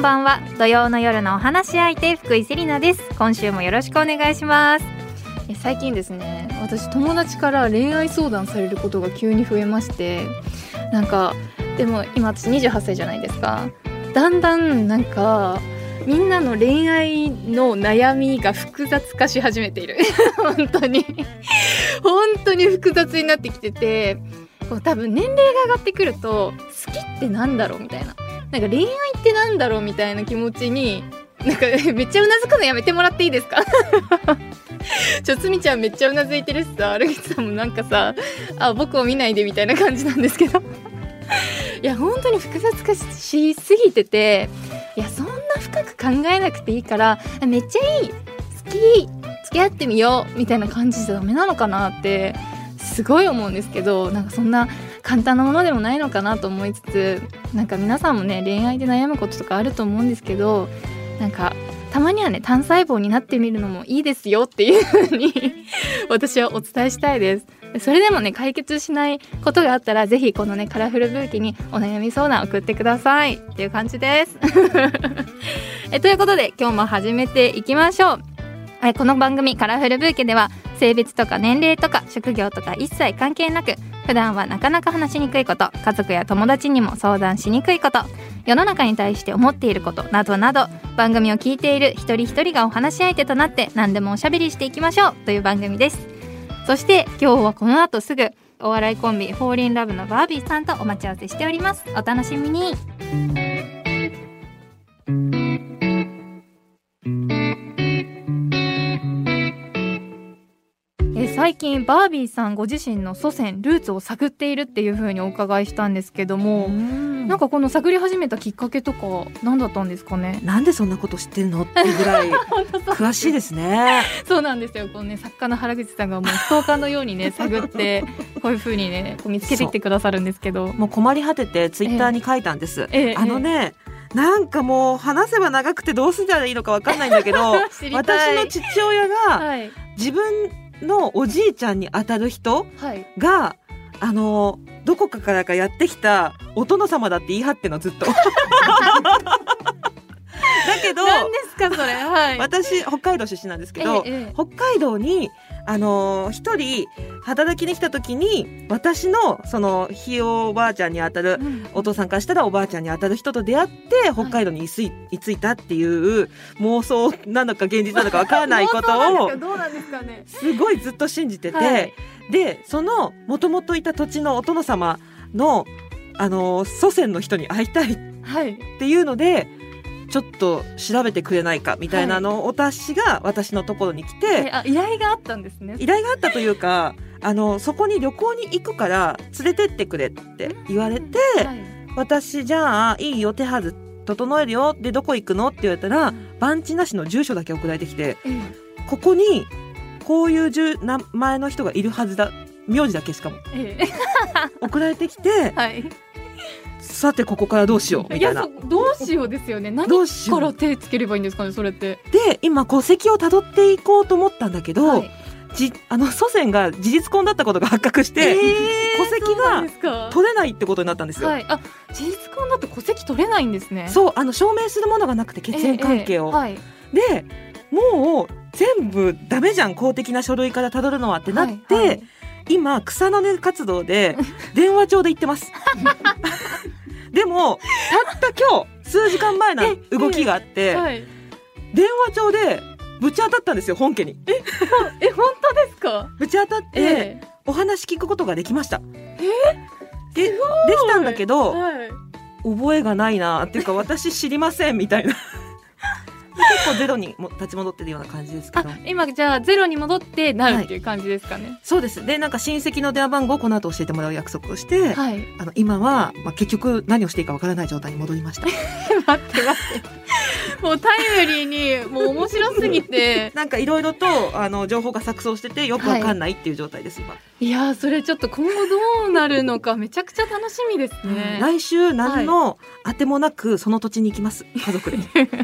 [0.00, 0.40] んばんは。
[0.58, 3.02] 土曜の夜のお話し相手福井セリナです。
[3.18, 4.86] 今週もよろしくお願いします。
[5.60, 10.26] 最近ですね私友達から恋愛相談されることが急に増えまして
[10.90, 11.34] なんか
[11.76, 13.68] でも今私28歳じゃないですか。
[14.14, 15.60] だんだんなんか
[16.06, 19.98] みんなの恋愛の悩みが複雑化し始めている。
[20.38, 21.04] 本当に。
[22.02, 24.16] 本当に複雑になってきてて
[24.66, 26.54] こう多分年齢が上がってくると
[26.86, 28.16] 好きってなんだろうみたいな。
[28.50, 28.84] なんか恋愛
[29.18, 31.04] ってなんだろうみたいな気持ちに
[31.44, 33.62] なんか めっちゃうなずくのやめてもらっていいですか？
[35.22, 38.14] ちょつみちゃんめっちゃうなずいてるしさ歩口さんもなんかさ
[38.58, 40.62] あ僕を見ないでみたいな感じなんですけど。
[41.82, 44.48] いや本当に複雑化しすぎてて
[44.96, 48.14] いやそんな深く考えなくていいからめっちゃいい好
[48.70, 49.08] き
[49.44, 52.34] 付き合ってみようみたいな感じじゃダメなのかなって
[52.78, 54.68] すごい思うんですけどなんかそんな
[55.02, 57.22] 簡単なものでもないのかなと思いつつ
[57.54, 60.68] なんか皆さんもね恋愛で悩むこととかあると思うんですけど
[61.20, 61.54] なんか
[61.92, 65.32] たまにはね単細胞になってみるのもいいですよっていう風に
[66.08, 67.46] 私はお伝えしたいです。
[67.78, 74.36] それでもね解決しないことがあったらぜひこのねカラフルブーケにお悩み相談送ってくださいっていう感じです。
[75.92, 78.20] えということで今日も始めていきましょう。
[78.80, 80.50] はい、この番組カラフルブーケでは
[80.80, 83.74] 性別とか年齢とか職業とか一切関係なく
[84.06, 88.00] 普段はなかなか話しにくいこと家族や友達にも相談しにくいこと
[88.46, 96.08] 世の中に対して思っていることなどなど番組を聞いている一人一人がお話し相手となって何でもおしゃべりしていきましょうという番組です。
[96.66, 101.84] そして今日はこの後すぐお笑いコンビフォーリンラブのバービーさんとお待ち合わせしております。
[101.94, 102.74] お楽しみに。
[111.40, 120.40] 最近バービーさんご自身の祖先ルーツを探っているっていう風にお伺いしたんですけどもなんかこの探り始めたきっかけとか何だったんですかね？
[120.44, 122.30] なんでそんなこと知ってるのっていうぐらい
[122.92, 124.02] 詳しいですね。
[124.26, 124.88] そうなんですよ。
[124.88, 128.04] このね作家の原口さんがもうストーカーのようにね 探って
[128.42, 130.74] こういう風にねこう見つけてきてくださるんですけど。
[130.74, 132.86] もう困り果ててツイッターに書いたんです。
[132.92, 133.72] ええあのね、
[134.14, 137.38] なんかもう話せば長くてどうすればいいのかわかんないんだけど
[137.92, 139.70] 私の父親がはい。
[139.96, 140.22] 自分
[140.82, 143.06] のおじいちゃんに当たる人はい。
[143.18, 143.56] が
[144.00, 148.06] あのどこかからかやってきたお殿様だって言い張ってんのずっと。
[148.10, 148.12] だ
[150.82, 151.92] けど何ですかそれ。
[151.94, 152.38] はい。
[152.38, 154.32] 私北海道出身なんですけど、ええええ。
[154.34, 155.30] 北海道に
[155.72, 156.86] あのー一人
[157.22, 161.66] 働きに来た時に私のそのひいおばあちゃんにあたるうん。
[161.74, 168.88] お父さんからしたらおばあちゃんにあたる人と出会って北海道に居つい居ついたっていう妄想なのか現実なのかわからないこと
[169.26, 169.30] を
[170.26, 171.92] すごいずっと信じてて、はい
[172.30, 174.98] でそのもともといた土地のお殿様
[175.34, 175.64] の
[176.16, 178.56] あのー祖先の人に会いたいっはい。
[178.78, 179.46] ていうので
[180.10, 185.76] ちょっと調べてくれないかみたいなのを私が私のところに来て、えあ依頼があったんですね。
[185.78, 191.60] 依頼があったというかあのそこに旅行に行くから連れてってくれって言われて、はい。
[191.96, 193.74] 私じゃあいいよ手はず
[194.06, 195.48] 整えるよでどこ行くの？
[195.48, 198.40] って言われたら番地なしの住所だけ送られてきてえ
[198.88, 199.44] ここに
[200.04, 202.30] こういう住名前の人がいるはずだ
[202.66, 203.88] 名字だけしかもええ。
[204.64, 205.84] 送られてきてえはい
[206.80, 208.42] さてここからどうしようみたいな。
[208.42, 208.68] そ。
[208.68, 209.70] どうしようですよね。
[209.70, 211.98] 何から手つければいいんですかねそれって。
[212.12, 215.10] で今戸籍をたどっていこうと思ったんだけど、はい。
[215.54, 221.28] じあの祖先が事実婚だったことが発覚して、えー戸籍が取れないってことになったんですよ。
[221.28, 221.46] はい。
[221.48, 221.58] あ
[221.92, 223.86] 事実婚だと戸籍取れないんですね。
[223.88, 226.58] うそうあの証明するものがなくて血縁関係を、はい。
[226.92, 227.24] で
[227.70, 232.02] もう全部ダメじゃん公的な書類からたどるのはってなって、はいはい
[232.50, 234.16] 今草の根活動で
[234.54, 235.50] 電話帳で行ってます。
[237.12, 237.58] でも
[238.10, 241.04] たった今日数時間前の動きがあって、はい。
[241.74, 242.60] 電話帳で
[243.00, 244.16] ぶち当たったんですよ本家に。
[245.00, 246.08] え本当ですか？
[246.18, 248.80] ぶち当たって、えお話聞くことができました。
[249.18, 249.20] え
[250.14, 251.90] でできたんだけど、はい。
[252.42, 255.14] 覚えがないなっていうか私知りませんみたいな
[256.52, 261.58] 結構ゼロにも立ち戻ってるような感じですけあど今じゃあゼロに戻ってなるっていう感じですかね。
[261.62, 262.04] そうです。
[262.04, 265.24] でなんか親戚の電話番号をこの後教えてもらう約束をして、はい。
[265.38, 268.46] あの今は、まあ、結局何をしていいかわからない状態に戻りました。
[269.06, 270.00] 待って待って。
[270.62, 273.32] もうタイムリーにもう面白すぎて。
[273.34, 281.38] なんかいろいろとあの情報が錯綜しててよくわかんないっていう状態です、今、いやーそれちょっと今後どうなるのかめちゃくちゃ楽しみですね。
[281.40, 284.44] 来週何の当てもなくその土地に行きます。
[284.56, 284.98] 家族で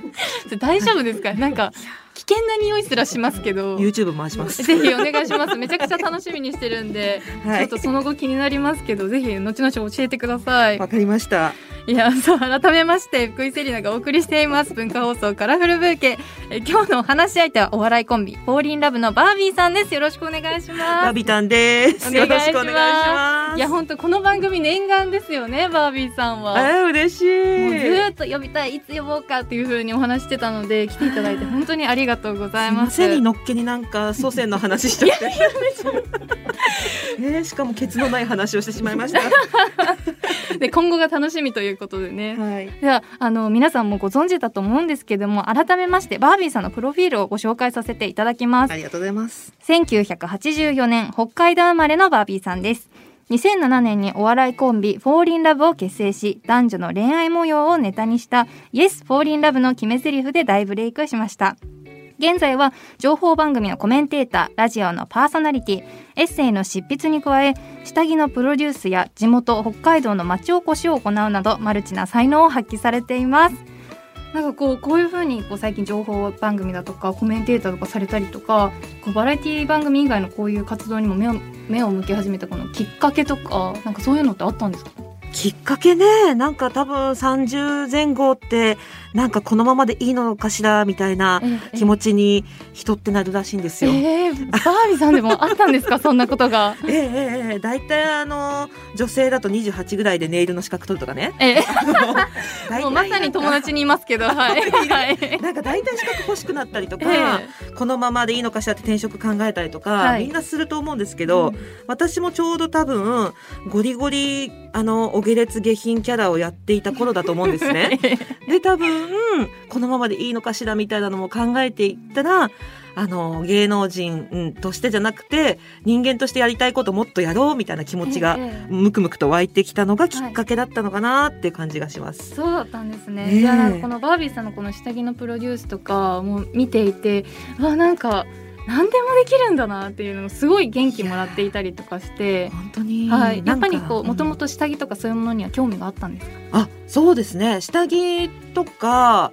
[0.59, 1.35] 大丈夫ですか？
[1.35, 1.73] なんか
[2.17, 3.77] 危険な匂いすらしますけど。
[3.77, 4.63] YouTube 回します。
[4.63, 5.57] ぜひお願いします。
[5.57, 7.69] めちゃくちゃ楽しみにしてるんで、はい。
[7.69, 10.79] ちょっとその後気になりますけどぜひ後々教えてください。
[10.79, 11.53] わかりました。
[11.87, 14.75] いやそう改めまして福井セリナがお送りしています。
[14.75, 16.19] 文化放送カラフルブーケ。
[16.51, 19.95] え今日のお話し相手はお笑いコンビフォーリンラブのバービーさんです。
[19.95, 21.05] よろしくお願いします。
[21.05, 22.13] バビタンです。
[22.13, 22.75] よろしくお願いし
[23.09, 23.59] ます。
[23.59, 26.59] いや本当この番組念願ですよねバービーさんは。
[26.61, 27.81] えー、嬉しもうずい。
[27.91, 35.33] ーっと呼びたいいつ呼ぼうかっていう風にお話してたので来ていただいて本当にありがとうございます背にのっけになんか祖先の話しちゃって。
[37.19, 39.21] えー、しかもケツのない話をしてしまいました。
[40.59, 42.71] で今後が楽しみということでねはい。
[42.81, 49.53] ではあの皆さんもご存知だと思うんですけども改めましてバービーさんのプロフィールをご紹介させていただきますありがとうございます。
[49.67, 52.89] 1984年北海道生まれのバービーさんです
[53.31, 61.57] 2007年にお笑いコンビフォーリンラブを結成し男女の恋愛模様をネタにしたイエスフォーリンラブの決め台詞で大ブレイクしました
[62.19, 65.85] 現在は情報番組のコメンテーターラジオのパーソナリティ
[66.17, 67.55] エッセイの執筆に加え
[67.85, 73.57] 下着のプロデュースや地元北海道の町おこしを行うなどマルチな才能を発揮されています。
[74.33, 78.73] なんかこうこういう風にこう最近情報番組だとかコメンテーターとかされたりとか
[79.03, 81.35] こうバラエティ番組以外のこういう活動にも目を
[81.69, 84.91] 目を向け始めたこのきっかけとかなんかそういうのってあったんですか？
[85.33, 88.79] きっかけね、なんか多分30前後って、
[89.17, 91.41] なんかこのままでいいのかしらみたいな
[91.75, 93.91] 気持ちに人ってなるらしいんですよ。
[93.91, 95.99] えー、バービーさんでもあったんですか？
[96.01, 96.77] そんなことが。
[96.87, 101.33] ええええええ大体あの女性だと28ぐらいでネイルの資格取るとかね。
[101.41, 101.57] え
[102.69, 104.61] 大体 もうまさに友達にいますけど、 はい。
[104.61, 105.41] はい。
[105.41, 111.55] なんか大体資格欲しくなったりとか、えこのままでいいのかしらって転職考えたりとか、はいみんなすると思うんですけえど、
[111.87, 113.33] 私もちょうど多分
[113.71, 117.99] ゴリゴリあのお下劣下品キャラをやっていた頃だと思うんですね。
[118.47, 119.06] で多分
[119.69, 122.51] このままでいいのかしらみたいなのも考えていったら
[122.99, 132.35] あの芸能人うんとしてじゃなくて人間としてやりたいこともっとやろうみたいな気持ちがええムクムクと湧いてきたのがきっかけだったのかなっていう感じがします。
[132.35, 133.27] そうだったんですね。
[133.27, 137.27] ねえいやこのバービーさんのこの下着のプロデュースとかも見ていて、
[137.61, 138.25] わなんか
[138.67, 142.49] 何でもできるんだなっていうのをすごい元気もらっていたりとかして。
[142.51, 146.33] 本当に、はい、やっぱりこうもともんと下着とかそういうものには興味があったんですか？
[146.53, 149.33] あそうですね下着とか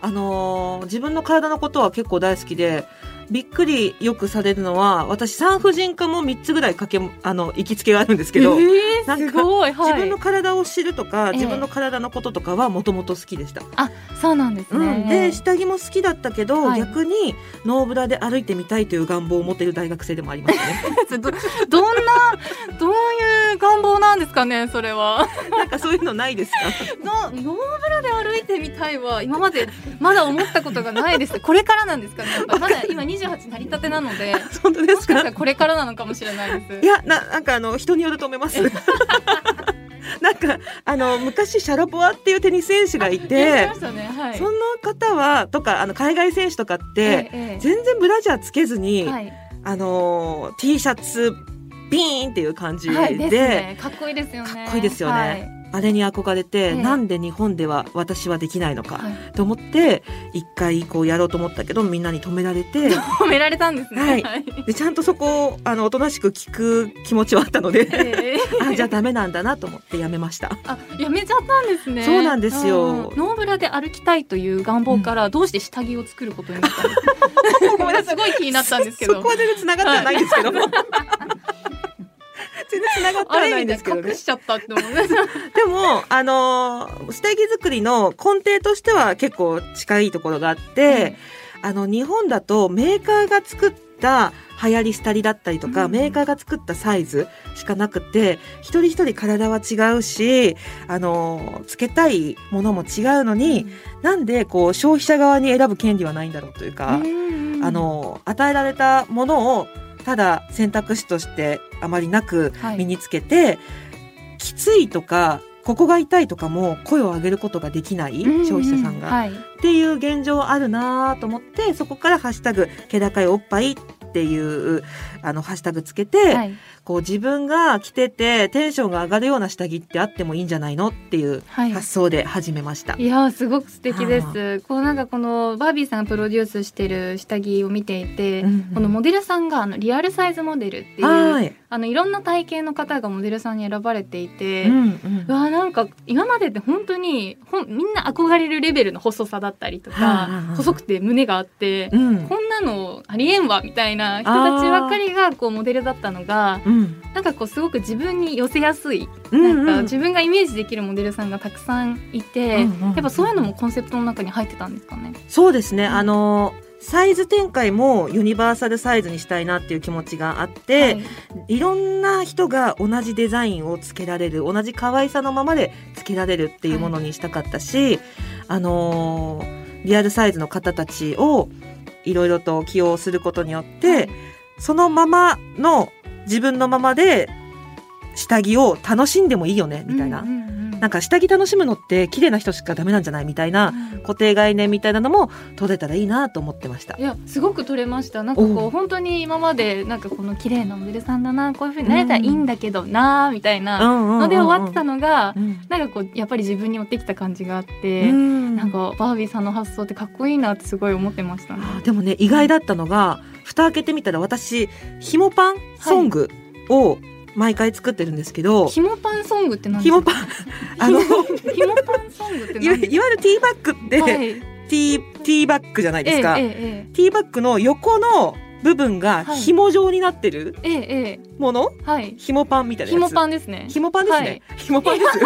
[0.00, 2.84] あのー自分の体のことは結構大好きで
[3.30, 13.62] びっくりよくされるのは私産婦人科も3つぐらいかけあの行きつけがあるんですけど、えなんかー、すごい、はい、自分の体を知るとか、ええ自分の体のこととかはもともと好きでした。
[13.76, 13.90] あ
[14.20, 14.86] そうなんですね。
[14.86, 17.34] うん、で下着も好きだったけど、はい逆に
[17.64, 20.58] ノーブラで歩いてみたいという願望を持っている大学生でもありまし
[21.08, 21.18] たね。
[21.18, 21.30] ど
[21.68, 22.12] どんな
[22.78, 25.26] どういう願望なんですかねそれは。
[25.50, 26.58] なんかそういうのないですか？
[27.04, 29.68] のノーブラで歩いてみたいは今まで
[30.00, 31.40] まだ思ったことがないです。
[31.40, 32.30] これからなんですかね。
[32.48, 34.96] まだ今28なりたてなので、 本当ですか？
[34.96, 36.84] もしかしたらこれからなのかもしれないです。
[36.84, 38.60] いやななんかあの人によると思います。
[40.20, 43.70] なんかあの昔シャラポワっていうテニス選手がいてね。
[44.16, 44.38] はい。
[44.38, 44.50] その
[44.82, 49.32] 方はとかあの海外選手とかって、ええ全然ブラジャーつけずに、はい、
[49.64, 51.32] あの T シャツ
[51.90, 53.78] ビーンっていう感じで,、はい、ですね。
[53.80, 54.48] かっこいいですよね。
[54.48, 64.00] かっこいいですよねはいあれに憧れて、ええなんで日本では私はできないのか、はいと思って一回こうやろうと思ったけどみんなに止められて 褒められたんですね。
[64.00, 64.44] はいはい。
[64.66, 70.56] でちゃんとそこをあのおとなしく聞く気持ちはあったのでええ あじゃあダメなんだなと思ってやめました。
[70.64, 72.04] あ、やめちゃったんですね。
[72.04, 77.12] そうなんですようんノーブラで歩きたいという願望から、どうして下着を作ることになったんですか。
[77.78, 79.14] ごめんすごい気になったんですけど。
[79.14, 80.52] そこは全然繋がってはないんですけど。
[82.74, 84.14] 全然繋がってないんですけどね隠。
[84.16, 84.80] しちゃったって思。
[85.54, 91.16] でも、あのー下着作りの根底としては結構近いところがあって、
[91.62, 100.56] あの、日本だとメーカーが作った流行り廃りだったりとか、うんメーカーが作ったサイズしかなくて、一人一人体は違うし、
[100.88, 103.66] あのーつけたいものも違うのに、
[104.02, 109.68] なんでこう消費者側に選ぶ権利はないんだろうというか、うんあ、の与えられたものを
[110.04, 112.78] ただ選択肢としてあまりなくはい。
[112.78, 113.58] 身につけて、
[114.38, 119.30] きついとかここが痛いとかも声を上げることができない消費者さんが、はい。
[119.30, 119.32] っ
[119.62, 123.76] ていう現状あるなと思ってそこから「ハッシュタグ気高いおっぱい」っ
[124.12, 124.82] ていう
[125.24, 126.54] あのハッシュタグつけて、はい。
[126.84, 131.72] こう自分が着ててテンションが上がるような下着ってあってもいいんじゃないのっていうはい。
[131.72, 132.94] 発想で始めました。
[132.96, 134.60] いやーすごく素敵ではす。
[134.60, 157.00] こうなんかこのバービーさんがプロデュースしてる下着を見ていて、うんうんこのモデルさんがあのリアルサイズモデルっていうはいあのいろんな体型の方がモデルさんに選ばれていて、うんうんうわなんか今までって本当にほんみんな憧れるレベルの細さだったりとか、細くて胸があって、うんこんなのありえんわみたいな人たちばっかりがこうモデルだったのがうん。
[157.14, 165.12] なんかこうすごく自分に寄せやすい、うんなんか自分がイメージできるモデルさんがたくさんいて、うんうんやっぱそういうのもコンセプトの中に入ってたんですかね？
[165.28, 165.86] そうですね。
[165.86, 171.04] あのサイズ展開もユニバーサルサイズにしたいなっていう気持ちがあって、はい。
[171.48, 178.00] いろんな人が同じデザインをつけられる同じ可愛さのままでつけられるっていうものにしたかったし、
[178.48, 181.50] あのーリアルサイズの方たちを
[182.06, 184.08] いろいろと起用することによって、
[184.58, 185.92] そのままの
[186.26, 187.28] 自分のままで
[188.14, 190.80] 下着を楽しんでもいいよねみたいな、うんうんうん。
[190.80, 194.02] なんか下着楽しむのって綺麗な人しかダメなんじゃないみたいなうん。
[194.04, 196.96] 固定概念みたいなのも取れたらいいなと思ってました。
[196.96, 197.02] い。
[197.02, 198.22] やすごく取れました。
[198.22, 203.80] なんかこおうう本当に今までなんかこの綺麗なモデルさんだなこういう風になれたらいいんだけどなみたいな。
[203.80, 205.58] のので終わってたのがうん。
[205.68, 208.56] なんかこうやっぱり自分に寄ってきた感じがあって、うん。
[208.56, 211.62] なんかバービーさんの発想ってかっこいいなってすごい思ってましたね。
[211.78, 214.68] あでもね意外だったのが蓋開けてみたら私
[215.00, 216.28] ひもパンソング
[216.68, 216.98] を
[217.34, 220.14] 毎回作ってるんですけど、ひもパンソングって何ひもパン
[220.78, 221.24] あのひも
[221.84, 229.36] パンソングっていわゆるティーバッグって、はい、ティーティーバッグじゃないですか、えええティーバッグの横の部分がはい。
[229.36, 230.56] 紐状になってる
[231.38, 232.14] もの、えはい。
[232.16, 233.00] ひもパンみたいなやつ。
[233.00, 233.66] ひもパンですね。
[233.68, 235.10] ひもパンですね、ひもパンです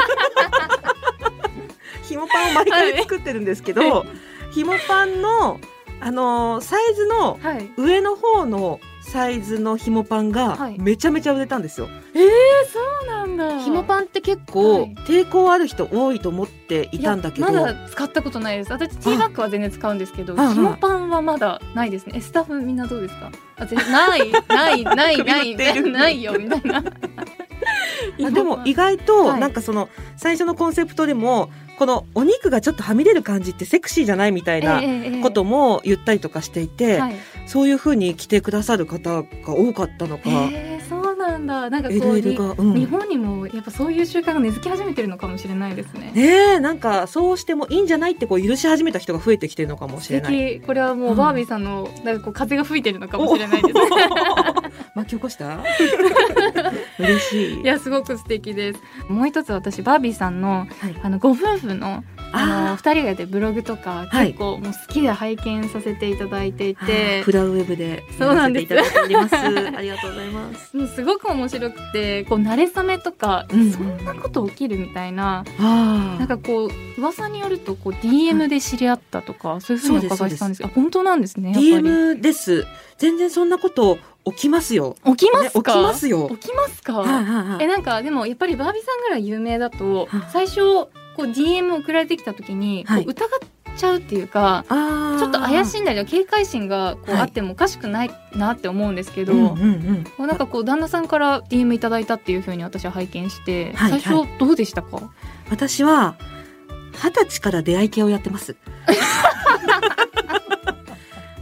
[2.09, 4.05] ひもパンを毎回作ってるんですけど、は
[4.51, 5.61] ひもパンの
[6.01, 7.71] あのーサイズのはい。
[7.77, 10.79] 上の方のサイズのひもパンがはい。
[10.79, 11.89] めちゃめちゃ売れたんですよ。
[12.15, 12.29] ええ
[12.71, 13.59] そうなんだ。
[13.61, 14.95] ひもパンって結構はい。
[15.07, 18.73] 抵抗ある人多いと思っていたんだけど、まだ使ったことないです。
[18.73, 22.13] 私ティーバッグは全然使うんですけどああひもパンはまだないですね。
[22.17, 23.31] えスタッフみんなどうですか？
[23.57, 26.83] あ全然ないないない 首ない ないよみたいな。
[28.27, 29.41] あでも意外とはい。
[29.41, 34.83] なんかその最初のコンセプトでもこのお肉がちょっとはみ出る感じってセクシーじゃないみたいな
[35.23, 37.15] ことも言ったりとかしていて、はい
[37.49, 46.13] そういうふうに着てくださる方が多かったのか、へえそうなんだなんかこううん日本にもやっぱそういう習慣が根付き始めてるのかもしれないですね。
[46.15, 46.23] ね
[46.57, 50.39] えなんかそうしてもいいんじゃないってこう許し始めた人が増えてきてるのかもしれ素ない。
[50.57, 53.75] 敵これはもうバービーさんのなんかこう風が吹いてるのかもしれないです。
[54.99, 55.59] 巻き起こした？
[56.99, 57.61] 嬉しい。
[57.61, 58.81] いやすごく素敵です。
[59.09, 60.95] もう一つ私バービーさんのはい。
[61.03, 64.29] あのご夫婦のあのあ二人がやってるブログとかはい。
[64.29, 68.75] 結構もう好きで拝見させていただいていーて、フラウェブでそうなんです。
[68.75, 69.15] あり
[69.89, 70.77] がとうございます。
[70.77, 73.73] もうすごく面白くてこう慣れ初めとか、うんうん。
[73.73, 82.67] そんなこと起きるみたいなあなんかこう噂によるとこう DM で知り合ったとか、そういうふうにお伺いしたんですが本当なんですね DM です。
[82.99, 83.99] 全然そんなこと
[84.33, 84.97] 起きますよ。
[85.05, 86.29] 起きます起きますよ。
[86.31, 87.65] 起きますか、はいはいはい。
[87.65, 90.23] えなんかでもやっぱりバービーさんぐらい有名だとはい。
[90.33, 90.89] 最初こ
[91.21, 93.05] う DM 送られてきた時にこはい。
[93.05, 93.29] う疑っ
[93.77, 97.21] ちゃうっていうか、ちょっと怪しんだり警戒心がこうはい。
[97.23, 99.55] あってもおかしくないなって思うんですけど、うんうんう
[100.01, 100.05] ん。
[100.17, 104.01] こうなんかこう旦那さんから DM いただいたっていうふうに私は拝見して、はいはい。
[104.01, 105.01] 最初どうでしたか、
[105.51, 106.17] 私は
[106.93, 108.57] 二十歳から出会い系をやってます。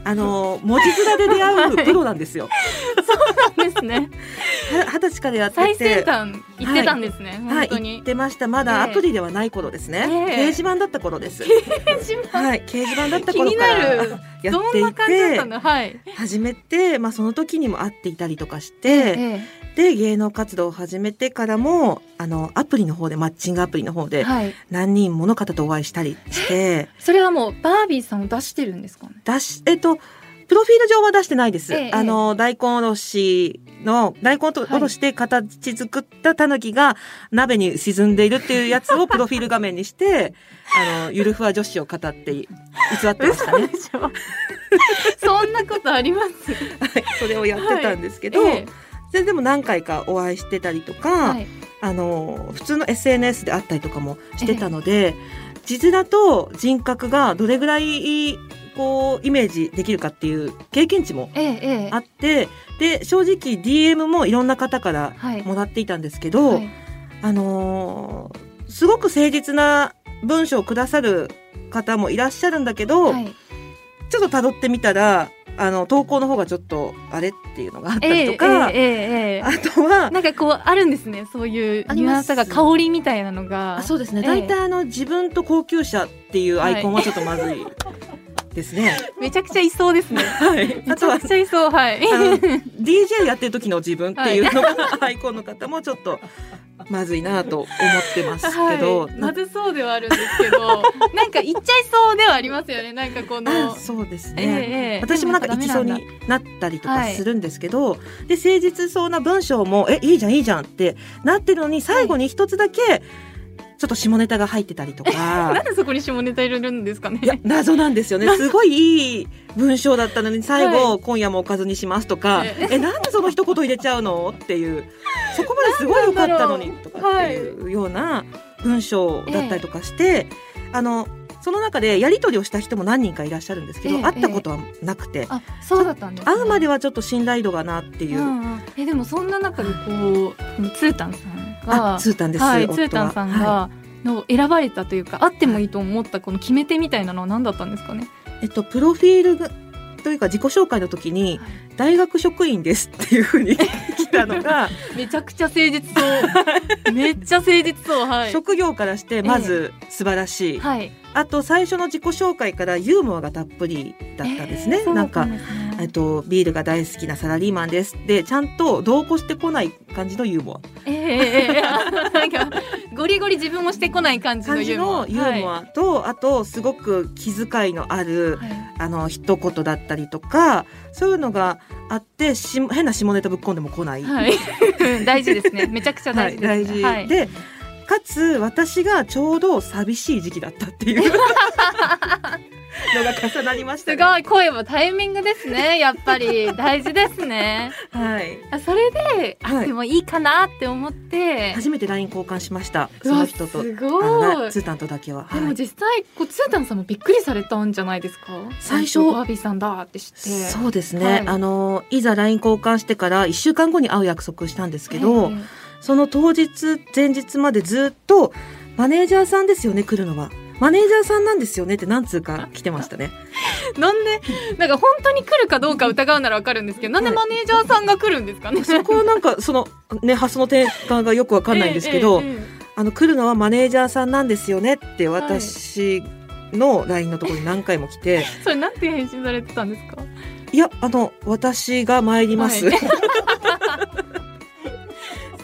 [0.07, 2.49] あの文字面で出会うプロなんですよ。
[3.59, 4.09] ですね
[4.71, 6.05] は二十歳からやって最て。
[6.05, 8.05] 先端行ってたんですね、はい、本当に言っ。
[8.05, 8.47] てました。
[8.47, 10.07] まだアプリではない頃ですね。
[10.09, 11.43] ええ掲示板だった頃です。
[11.99, 19.41] 自分はい、掲示板だった頃からなるやってどんないてはい、始めて、まあその時にも会っていたりとかして、え
[19.77, 29.13] で芸能活動を始めてからもあのアプリの方でマッチングアプリの方えではい、何人もの方とお会いしたりして、 それはもうバービーさんを出してるんですかね？
[29.25, 29.99] 出しえっと
[30.49, 31.75] プロフィール上は出してないです。
[31.75, 36.97] ええあの大根おろしの大根おろして形作ったタヌキが
[37.33, 40.33] 鍋に沈んでいるっていうやつを プロフィール画面にして、
[41.01, 42.43] あのゆるふわ女子を語って偽
[43.11, 43.69] ってましたね。
[45.19, 46.53] そんなことあります？
[46.55, 47.05] はい。
[47.19, 48.67] それをやってたんですけど、え
[49.17, 51.47] それでも何回かお会いしてたりとえか、はい。
[51.81, 55.15] あの普通の SNS であったりとかもしてたので、
[55.65, 58.39] 字面と人格がどれぐらい
[58.77, 61.31] こうイメージできるかっていう経験値も
[61.93, 65.43] あってで正直 DM もいろんな方からはい。
[65.43, 66.69] もらっていたんですけど、はい。
[67.23, 69.95] あのーすごく誠実な
[70.25, 71.31] 文章をくださる
[71.71, 73.35] 方もいらっしゃるんだけど、はい。
[74.11, 83.79] ちょっと辿ってみたらあの投稿の方がちょっとあれっていうのがあったええりとか、えええええあとはえなんかこうあるんですねそういうニュアンスが香りみたいなのが。
[83.79, 84.27] あそうですね、ええ。
[84.27, 87.67] 大体あの自分と高級車っていうアイコンはちょっとまずい、っ
[88.57, 88.97] ですね。
[89.21, 90.25] めちゃくちゃいそうですね。
[90.25, 90.67] はい。
[90.67, 92.01] めちゃあとはくちゃいそうはい。
[92.01, 96.19] DJ やってる時の自分っていうのが、 アイコンの方もちょっと
[96.89, 97.69] まずいなと思っ
[98.15, 100.83] てますけど、はい、まずそうではあるんですけど
[101.15, 102.93] なんか言っちゃいそうではありますよね。
[102.93, 104.53] なんかこあのそうですええね。
[104.53, 105.01] ええ。
[105.03, 107.95] 私もなんか行きそうになったりとかするんですけど、
[108.27, 113.03] で誠実そうな文章もえいいじゃんいいじゃんってなってるのに最後に一つだけ
[113.79, 115.17] ちょっと下ネタが入ってたりとダメ
[115.55, 115.65] なん。
[115.65, 117.21] でそこに下ネタ入れるんですかね。
[117.23, 118.29] いや謎なんですよね。
[118.37, 122.45] すごいいい文章だったのに最後、今夜もおかずにしますとか。
[122.45, 124.85] ええなんでその一言入れちゃうのっていう。
[125.37, 128.25] そこまですごい良かったのにとかっていうような
[128.63, 130.27] 文章だったりとかして、
[130.73, 131.07] あの
[131.43, 138.63] その中でやり取りをした人も何人かいらっしゃるんですけど、ええ会ったことはなくて、あそうだったんです、ね、会うまではちょっと信頼度がなっていう、うんうん。
[138.77, 141.36] えでもそんな中でこうツータンさん
[141.67, 143.71] があツータンです、はい、夫ツータンさんが、は
[144.05, 148.05] の選ばれたというかあってもいいと思ったこの決め手みたいなのは何だったんですかね？
[148.05, 148.07] い
[148.43, 149.51] えっと、プロフィールが
[150.07, 151.41] というか自己紹介の時に
[151.77, 153.57] 大学職員ですっていうふうに
[153.99, 156.93] 来たのが、めちゃくちゃ誠実そう。
[156.93, 158.07] めっちゃ誠実そう。
[158.07, 158.31] はい。
[158.31, 160.93] 職業からしてまず素晴らしい、はい。
[161.13, 165.27] あと最初の自己紹介からユーモアがたっぷりだったんですね、えーなんか
[165.81, 172.63] えっと、ビールが大好きなサラリーマンですでちゃんと同行してこない感じのユーモえーえーえーんか
[173.07, 175.07] ゴリゴリ自分もしてこない感じじのユーモア。
[175.07, 178.49] のユーモアと、あとすごく気遣いのあるはい。
[178.51, 184.35] はいあの一言だったりとかそういうのがあってし変な下ネタぶっ込んでも来ない、はい。
[185.07, 185.67] 大事ですね。
[185.67, 186.49] めちゃくちゃ大事です、ね。
[186.49, 187.29] はい大事、はいで
[187.87, 191.13] かつ私がちょうど寂しい時期だったっていう。
[192.95, 195.79] のが重なりましたね、すごい声もタイミングですね。
[195.79, 196.53] やっぱり。
[196.57, 197.73] 大事ですね。
[197.91, 198.39] はい。
[198.51, 199.67] あそれで、あはい。
[199.67, 201.55] でもいいかなって思って。
[201.55, 202.91] 初めて LINE 交換しました。
[203.03, 203.63] その人と。
[203.63, 204.05] すあごい。
[204.05, 208.27] のツータンとだけは、でもはい実際こうツータンさんもびっくりされたんじゃないですか？
[208.61, 208.99] 最初。
[208.99, 210.17] バービーさんだって知って。
[210.29, 211.23] そうですね、はい。
[211.27, 215.37] あのいざ LINE 交換してから1週間後に会う約束したんですけど、え
[215.81, 218.33] その当日前日までずっと
[218.77, 220.31] マネージャーさんですよね来るのは。
[220.59, 223.11] マネージャーさんなんですよねって何通か来てましたね。
[223.77, 224.21] え なんで
[224.57, 228.65] なんか本当に来るかどうか疑うならわかるんですけどなんでマネージャーさんが来るんですかね？
[228.65, 229.69] そこはなんかその
[230.03, 236.03] ね発想の転換がよくわかんないんですけど、ええええあの来るのはマネージャーさんなんですよねって私
[236.53, 240.03] の LINE のところに何回も来て、 それなんて返信されてたんですか？
[240.53, 242.79] い、やあの私が参ります、はい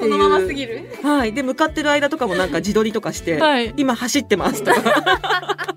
[0.02, 0.88] そのまますぎる？
[1.02, 3.72] はい、で向かってる間とかもなんか自撮りとかして、はい。
[3.76, 4.82] 今走ってますとか。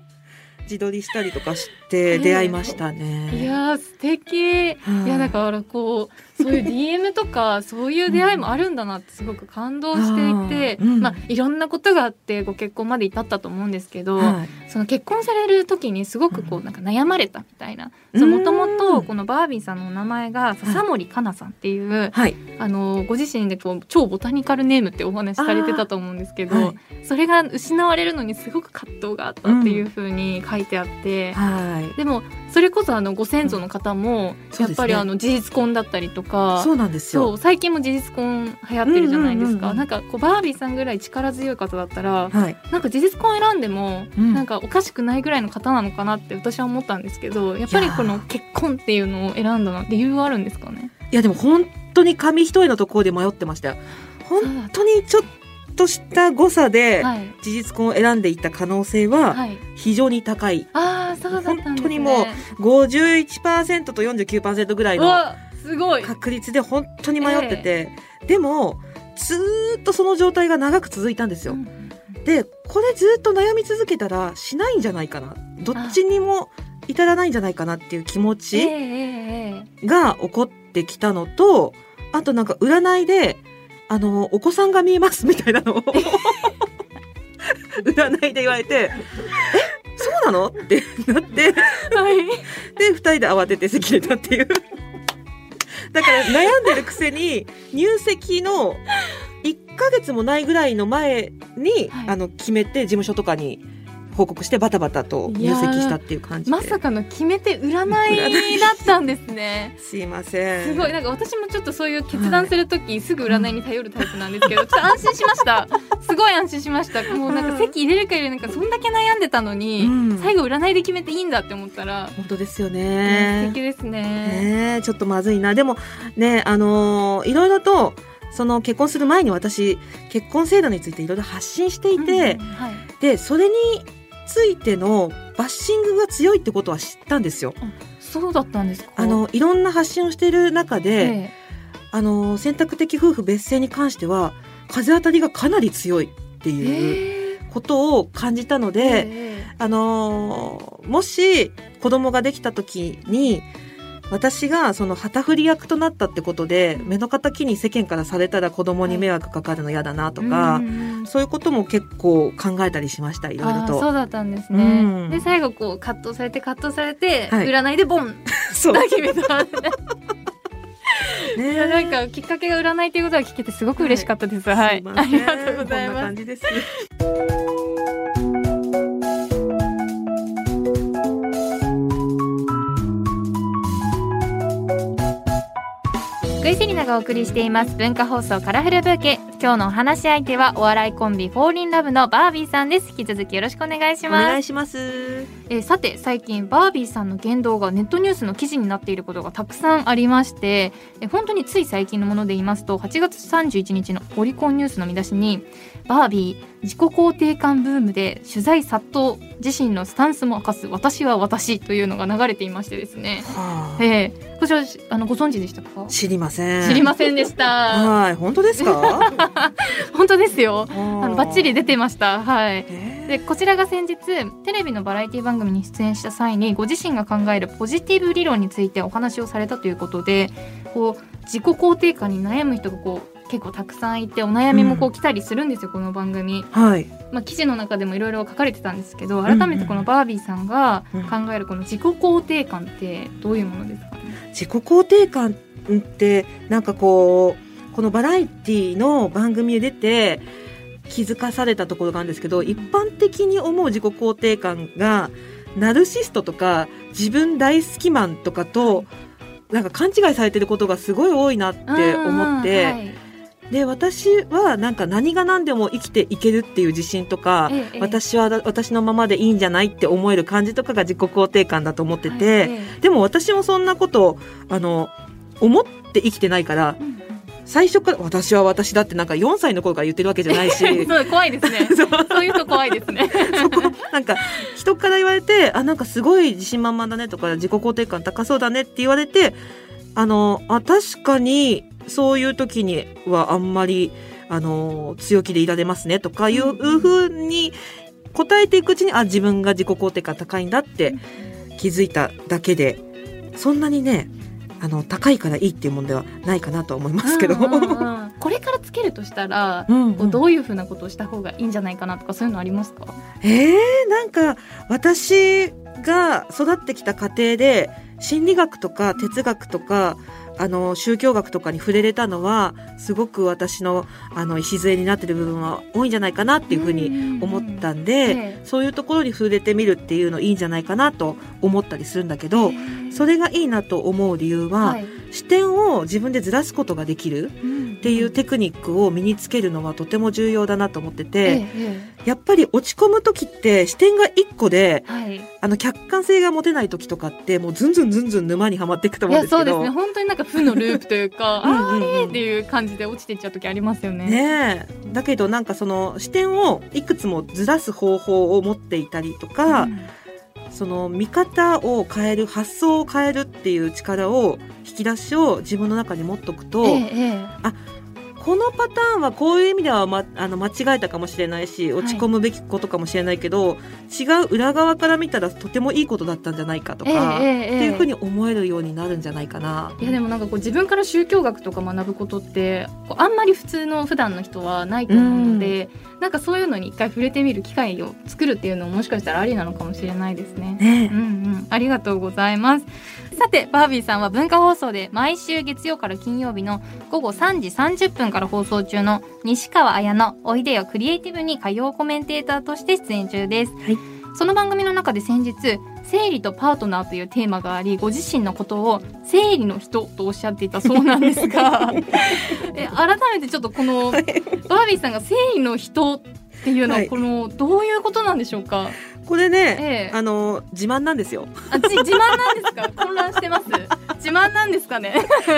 [0.64, 3.30] 自撮りしたりとかして出会いましたね。
[3.32, 4.74] いやー素敵。
[4.74, 5.06] はい。
[5.06, 14.48] いやだからこうそういう DM とかそういう出会いもあるんだなってすごく感動していて、うんまあいろんなことがあってご結婚まで至ったと思うんですけど、はい。
[14.68, 18.30] その結婚される時にすごくこうなんか悩まれたみたいなうん。
[18.30, 27.04] もともとこのバービーさんのお名前が笹森かなさんっていう、はい、あのご自身でこう超ボタニカルネームってお話しされてたと思うんですけど、はい。
[27.04, 36.25] それが失われるのにすごく葛藤があったっていうふうに書いてあって、はい、でもそれこそあのご先祖の方もやっぱりあの事実婚だったりとか。
[36.30, 37.28] そうなんですよ。
[37.28, 44.34] そう最近も事実婚流行ってるじゃないですか、うんうんうんうんなんかこうバービーさんぐらい力強い方だったらはい、なんか事実婚選んでも、うん。
[44.34, 50.90] なんかおかしくないぐらいの方なのかなって私は思ったんですけどやっぱりこの結婚っていうのを選んだの理由はあるんですかね？
[51.12, 53.76] いやでも本当に紙一重のところで迷ってましたよ。
[54.24, 55.22] 本当にちょっ
[55.76, 60.66] とした誤差ではい、事実婚を選んでいった可能性ははい、非常に高い。
[60.72, 61.74] ああそうだったんですね。
[61.74, 62.26] 本当にも
[62.58, 65.36] 51%と49%ぐらいうのわ
[65.66, 66.02] すごい。
[66.02, 67.88] 確率で本当に迷ってて、
[68.26, 68.78] でも
[69.16, 71.54] ずーっとその状態が長く続いたんですよ。
[71.54, 71.68] うん
[72.24, 75.36] でこれずっと悩み続けたらしないんじゃないかな。
[75.60, 76.50] どっちにも
[76.88, 81.72] 至らないんじゃないかなっていう気持ええちええが起こってきたのと
[82.12, 83.36] あとなんか占いで
[83.88, 85.82] あのお子さんが見えますみたいなのを
[87.84, 88.90] 占いで言われて「え
[89.96, 91.42] そうなの?」ってなって。
[91.42, 91.54] え
[91.92, 92.16] えはい。
[92.76, 94.48] で二人で慌てて席出たっていう。
[95.92, 98.74] だから悩んでるくせに入籍の
[99.44, 102.08] 1ヶ月もないぐらいの前に、はい。
[102.08, 103.60] あの決めて事務所とかに
[104.16, 106.56] 報告してバタバタと入籍したっていう感じで。
[106.56, 109.76] まさかの決めて占いだったんですね。
[109.82, 110.64] すいません。
[110.64, 115.68] すごいなんか私もちょっとそういう決断するとき、すぐ占いに頼るタイプなんですけど、ちょっと安心しました。
[116.00, 117.02] すごい安心しました。
[117.14, 120.18] もうなんか席入れるか入れないかそんだけ悩んでたのに、うん。
[120.22, 123.90] 最後占いで決めていいんだって思ったら、本当ですよ素ね敵ですね。
[124.02, 125.54] ねえちょっとまずいな。
[125.54, 125.76] でも
[126.16, 127.94] ねあのーいろいろと
[128.32, 129.78] その結婚する前に私
[130.10, 132.74] 結婚制度についていろいろ発信していて、うんうんはい。
[133.00, 133.52] でそれに
[134.26, 137.54] ついてのバッシングが強いってことは知ったんですよ。
[138.00, 138.90] そうだったんですか？
[138.96, 141.30] あのいろんな発信をしている中で、ええ。
[141.92, 144.32] あの選択的夫婦別姓に関しては
[144.68, 149.46] 風当たりがかなり強いっていうえことを感じたのえで、え。
[149.58, 153.42] あのーもし子供ができた時に
[154.10, 161.06] 私がその旗振り役となったってことで目の敵に世間からされたら子供に迷惑かかるの嫌だなとか、うんうんうん。
[161.06, 163.80] そういうことも結構考えたりしましたいろいろと。
[163.80, 165.10] そうだったんですね、うん。
[165.10, 167.48] で最後こう葛藤されて葛藤されて、はい。
[167.48, 168.14] 占いでボン。
[168.52, 168.74] そう。
[168.74, 169.40] だ決めた
[171.36, 174.48] いねやなんかきっかけが占いということが聞けてすごく嬉しかったです。
[174.48, 176.42] はい、すいありがとうございこんなます感じです。
[186.46, 189.18] 福井セリナがお送りしています文化放送カラフルブーケ。
[189.42, 192.90] 今日のお話し相手はお笑いコンビフォーリンラブのバービーさんです。
[192.90, 194.26] 引き続きよろしくお願いしおます。
[194.28, 194.78] 願いします。
[195.48, 205.44] えーさて最近バービーさんの言動がネットニュースの記事になっていることがたくさんありましてえー本当につい最近のもので言いますと8月31日のオリコンニュースの見出しに
[205.88, 213.84] バービー自己肯定感ブームで取材殺到自身のスタンスも明かす私は私というのが流れていましてですね、はあ。
[213.84, 215.86] えーこちらあのご存知でしたか？
[215.88, 216.68] 知りません。
[216.68, 217.46] 知りませんでした。
[217.46, 219.00] はい、本当ですか？
[219.96, 220.66] 本当ですよ。
[220.68, 220.72] あ。
[221.04, 222.20] あのバッチリ出てました。
[222.22, 222.56] はい。
[222.68, 223.96] へーでこちらが先日
[224.44, 230.28] テレビのバラエティ番組に出演した際にご自身が考えるポジティブ理論についてお話をされたということで
[230.74, 236.86] こう自己肯定感に悩む人がこう結構たくさんいてお悩みもこう来たりするんですよ、この番組、はい。
[237.12, 241.02] まあ、記事の中でもいろいろ書かれてたんですけどんうん改めてこのバービーさんがうん。
[241.04, 250.20] 考えるこの自己肯定感ってどういうものですかね、自己肯定感ってなんかこうこのバラエティの番組で出て
[250.88, 255.10] 気づかされたところがあるんですけど一般的に思う自己肯定感が
[255.56, 258.84] ナルシストとか自分大好きマンとかと
[259.50, 263.05] なんか勘違いされてることがすごい多いなって思って、うんうんはい
[263.50, 274.88] で私はなんか何が何でも生きていけるっていう自信とか、ええ私は私のままでいいんじゃないって思える感じとかが自己肯定感だと思ってて、はいえでも私もそんなことあの
[275.40, 276.96] 思って生きてないからえうん。
[277.46, 280.58] 最初から私は私だってなんか4歳の頃から言ってるわけじゃないし。
[280.84, 281.68] そう怖いですね。
[281.74, 281.88] そう。
[282.08, 283.08] そういう人怖いですね。
[283.40, 284.16] そこなんか
[284.56, 289.32] 人から言われてあなんかすごい自信満々だねとか自己肯定感高そうだねって言われて
[289.94, 293.92] あのあ確かにそういう時にはあんまり
[294.28, 297.52] あの強気でいられますねとかいうふうに
[298.12, 300.94] 答えていくうちにあ自分が自己肯定感高いんだって
[301.58, 302.82] 気づいただけで
[303.36, 304.10] そんなにね
[304.60, 307.34] あの高いからいいっていうもんではないかなとは思いますけど。
[307.34, 309.94] うんうんうんこれからつけるとしたらうん。
[309.94, 312.86] こうどういうふうなことをした方がいいんじゃないかなとかそういうのありますか？
[313.22, 313.54] えー、
[313.90, 314.36] なんか
[314.70, 315.52] 私
[315.84, 317.70] が育ってきた家庭で
[318.00, 319.98] 心理学とか哲学とか
[320.38, 332.52] あの宗教学とかに触れれたのはすごく私のあの礎になってる部分は多いんじゃないかなっていうふうに思ったんで、ええそういうところに触れてみるっていうのいいんじゃないかなと思ったりするんだけど、
[332.92, 341.46] それがいいなと思う理由は、はい視点を自分でずらすことができるっていうテクニックを身につけるのはとても重要だなと思ってて、
[342.04, 345.20] やっぱり落ち込む時って視点が一個でえはい。
[345.40, 349.50] あの客観性が持てない時とかってもうずんずんずんずん沼にはまっていくとい思うんですけど。
[349.50, 349.74] やそうですね。
[349.74, 354.06] 本当になんか負のループというかうんあれっていう感じで落ちていっちゃう時ありますよね。
[354.06, 354.92] ねえ。
[354.92, 359.80] だけどなんかその視点をいくつもずらす方法を持っていたりとか、うん
[360.50, 367.06] その見方を変える発想を変えるっていう力を引き出しを自分の中に持っとくと、えええ
[367.44, 367.75] え
[368.26, 373.56] このパターンはこういう意味では、ま、あの間違えたかもしれないし落ち込むべきことかもしれないけど、
[373.96, 379.72] 違う裏側から見たらとてもいいことだったんじゃないかとか、ええええっていうふうに思えるようになるんじゃないかな。
[379.80, 385.68] いやでもなんかこう自分から宗教学とか学ぶことってあんまり普通の普段の人はないと思うので、
[386.00, 390.56] なんかそういうのに一回触れてみる機会を作るっていうのももしかしたらありなのかもしれないですね。
[390.60, 392.66] ねうんうん、ありがとうございます。
[393.16, 403.52] さて、バービーさんは文化放送で毎週月曜から金曜日の午後3時30分から放送中の西川綾のおいでよクリエイティブに火曜コメンテーターとして出演中です。
[403.52, 403.78] はい。
[404.16, 405.34] その番組の中で先日、
[405.84, 411.72] 生理とパートナーというテーマがあり、ご自身のことを生理の人とおっしゃっていたそうなんですが、
[412.56, 414.02] え改めてちょっとこの、バー
[414.66, 416.00] ビーさんが生理の人っ
[416.44, 416.88] ていうのは、はい。
[416.88, 418.70] この、どういうことなんでしょうか？
[419.06, 421.28] これね、ええあの自慢なんですよ。
[421.50, 422.68] あ、じ自慢なんですか？
[422.84, 423.44] 混乱してます？
[423.96, 424.94] 自慢なんですかね？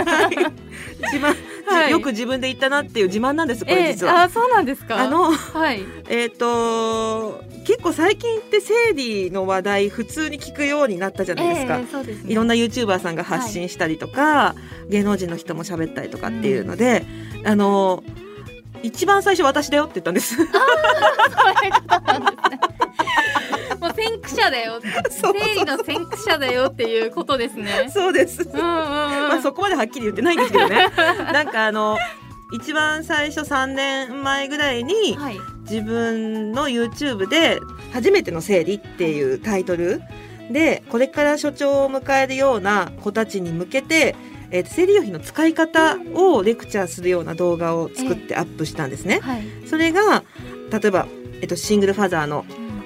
[1.13, 1.35] 自慢、
[1.67, 4.23] はいよよく自分で言ったなっていう自慢なんですこれえ実は。
[4.23, 4.99] あそうなんですか？
[4.99, 11.77] あのはいえっ、と結構最近って生理の話題普通に聞くようになったじゃないですか。
[11.79, 14.55] ええそうですねいろんな YouTuber さんが発信したりとか、
[14.89, 17.05] 芸能人の人も喋ったりとかっていうので、
[17.45, 18.03] あの
[18.83, 20.37] 一番最初私だよって言ったんです。
[20.37, 20.59] そういうこ
[21.89, 22.59] となんですね。
[23.81, 24.81] もう先駆者だよ。
[25.11, 27.91] 生理の先駆者だよっていうことですね。
[27.93, 28.43] そうです。
[28.43, 30.91] うんうんうん、まあそこまではっきり言ってないんですけどね。
[31.33, 31.99] なんかあの
[32.53, 35.39] 一番最初3年前ぐらいにはい。
[35.71, 37.59] 自分の YouTube で
[37.93, 40.01] 「初めての生理」っていうタイトル。
[40.51, 44.17] でこれから所長を迎えるような子たちに向けて、
[44.51, 49.21] えー生理用品の使い方をレクチャーするような動画を作ってアップしたんですね。
[49.21, 50.23] はい、それが
[50.71, 51.07] 例えば、
[51.41, 52.45] えっと、シングルファザーの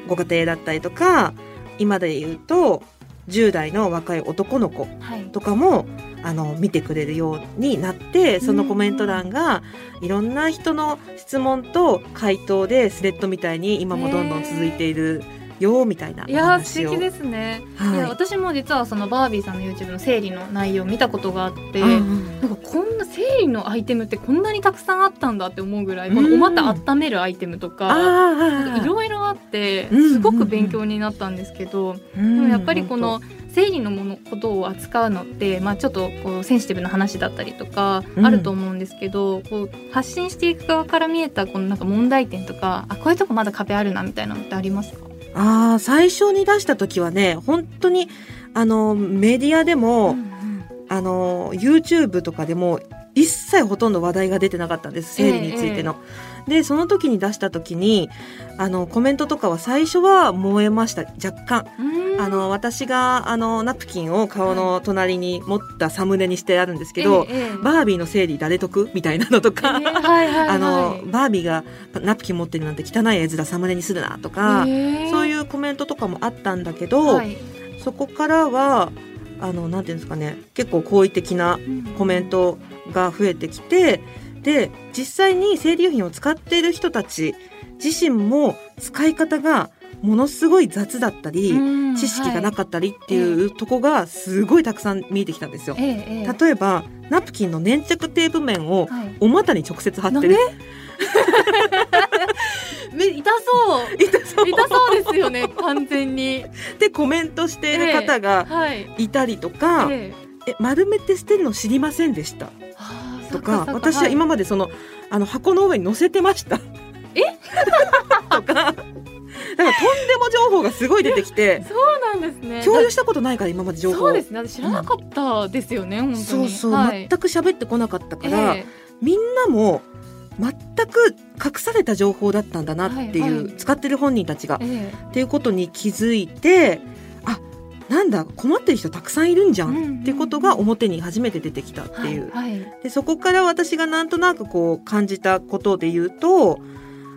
[0.08, 1.34] ご家庭だったりとか
[1.78, 2.82] 今で言うと
[3.28, 5.24] 10代の若い男の子はい。
[5.32, 5.86] とかも
[6.24, 9.62] あの見てくれるようになってそのコメント欄が
[10.00, 15.22] いろんな人の質問と回答でスレッドみたいに今もどんどん続いている
[15.62, 17.94] よみたいないおやー素敵ですね、はい。
[17.94, 26.16] い、や私も実はそのバービーさんの YouTube の生理の内容を見たことがあってうんなんかこんな生理のアイテムってこんなにたくさんあったんだって思うぐらい、うん。
[26.16, 33.20] このお股温めるアイテムとあかいーろいろあってうんすごく勉強になったんですけど、ででもやっぱりこの
[33.54, 38.26] 生理のものことを扱うのって、まあ、ちょっとこうセンシティブな話だったりとかうん。
[38.26, 45.11] あると思うんですけど、こう発信していく側から見えたこのなんか問題点とかあこういうとこまだ壁あるなみたいなのってありますか？
[45.34, 48.08] あー最初に出した時はね本当に
[48.54, 50.16] あのメディアでも、
[50.88, 52.80] あの YouTube とかでも
[53.14, 55.96] 一切ほとんど話題が出てなかったんです生理についての。
[56.48, 58.10] でその時に出した時に
[58.58, 61.66] あのコメントとかは最初は燃えました若干。
[61.78, 62.20] うん。
[62.20, 67.56] あの私があのナプキンを顔の隣に持ったサムネにしてあるんですけど、ええええ。
[67.62, 68.90] バービーの生理誰得？
[68.92, 70.48] みたいなのとか、ええはいはいはい。
[70.48, 71.64] あのバービーが
[72.02, 75.21] ナプキン持ってるなんて汚い絵面サムネにするなとか、そういうう
[75.52, 77.36] コメントとかもあったんだけど、はい。
[77.82, 78.90] そこからは
[79.40, 81.58] あのなんていうんですかね結構好意的な
[81.98, 82.58] コメント
[82.92, 84.00] が増えてきて
[84.40, 87.34] で実際に生理用品を使っている人たち
[87.82, 91.54] 自身も使い方がものすごい雑だったり、
[91.96, 95.76] 知識がなかったりっていうとこがすごいたくさん見えてきたんですよ。
[95.78, 96.44] ええええ。
[96.44, 99.16] 例えばナプキンの粘着テープ面をはい。
[99.20, 100.36] お股に直接貼ってる。
[102.94, 103.94] め痛そう。
[103.98, 104.48] 痛そう。
[104.48, 106.44] 痛そうですよね完全に。
[106.78, 108.86] でコメントしている方がはい。
[108.98, 110.12] いたりとか、え
[110.46, 110.50] え。
[110.52, 112.50] え丸めて捨てるの知りませんでした？
[113.30, 114.70] とか私は今までその
[115.10, 116.60] あの箱の上に載せてました。
[117.14, 117.20] え？
[118.30, 118.74] とか。
[119.56, 121.64] だからとんでも情報がすごい出てきて。
[121.68, 122.62] そうなんですね。
[122.64, 124.38] 共有したことないから今まで情報そうですね。
[124.40, 126.24] 私知らなかったですよね、本当に。
[126.24, 127.06] そうそう、はい。
[127.08, 128.66] 全く喋ってこなかったから、え。
[129.00, 129.82] みんなも
[130.38, 130.52] 全
[130.86, 133.56] く隠された情報だったんだなっていう、はいはい。
[133.56, 135.08] 使ってる本人たちが、ええ。
[135.10, 136.80] っていうことに気づいて
[137.24, 137.38] あ
[137.88, 140.00] なんだ困ってる人たくさんいるんじゃん、うんうんうん。
[140.00, 142.72] っていうことが表に初めて出てきたっていう、はいはい。
[142.82, 146.60] でそこから私がなんとなくこう感じたことで言うと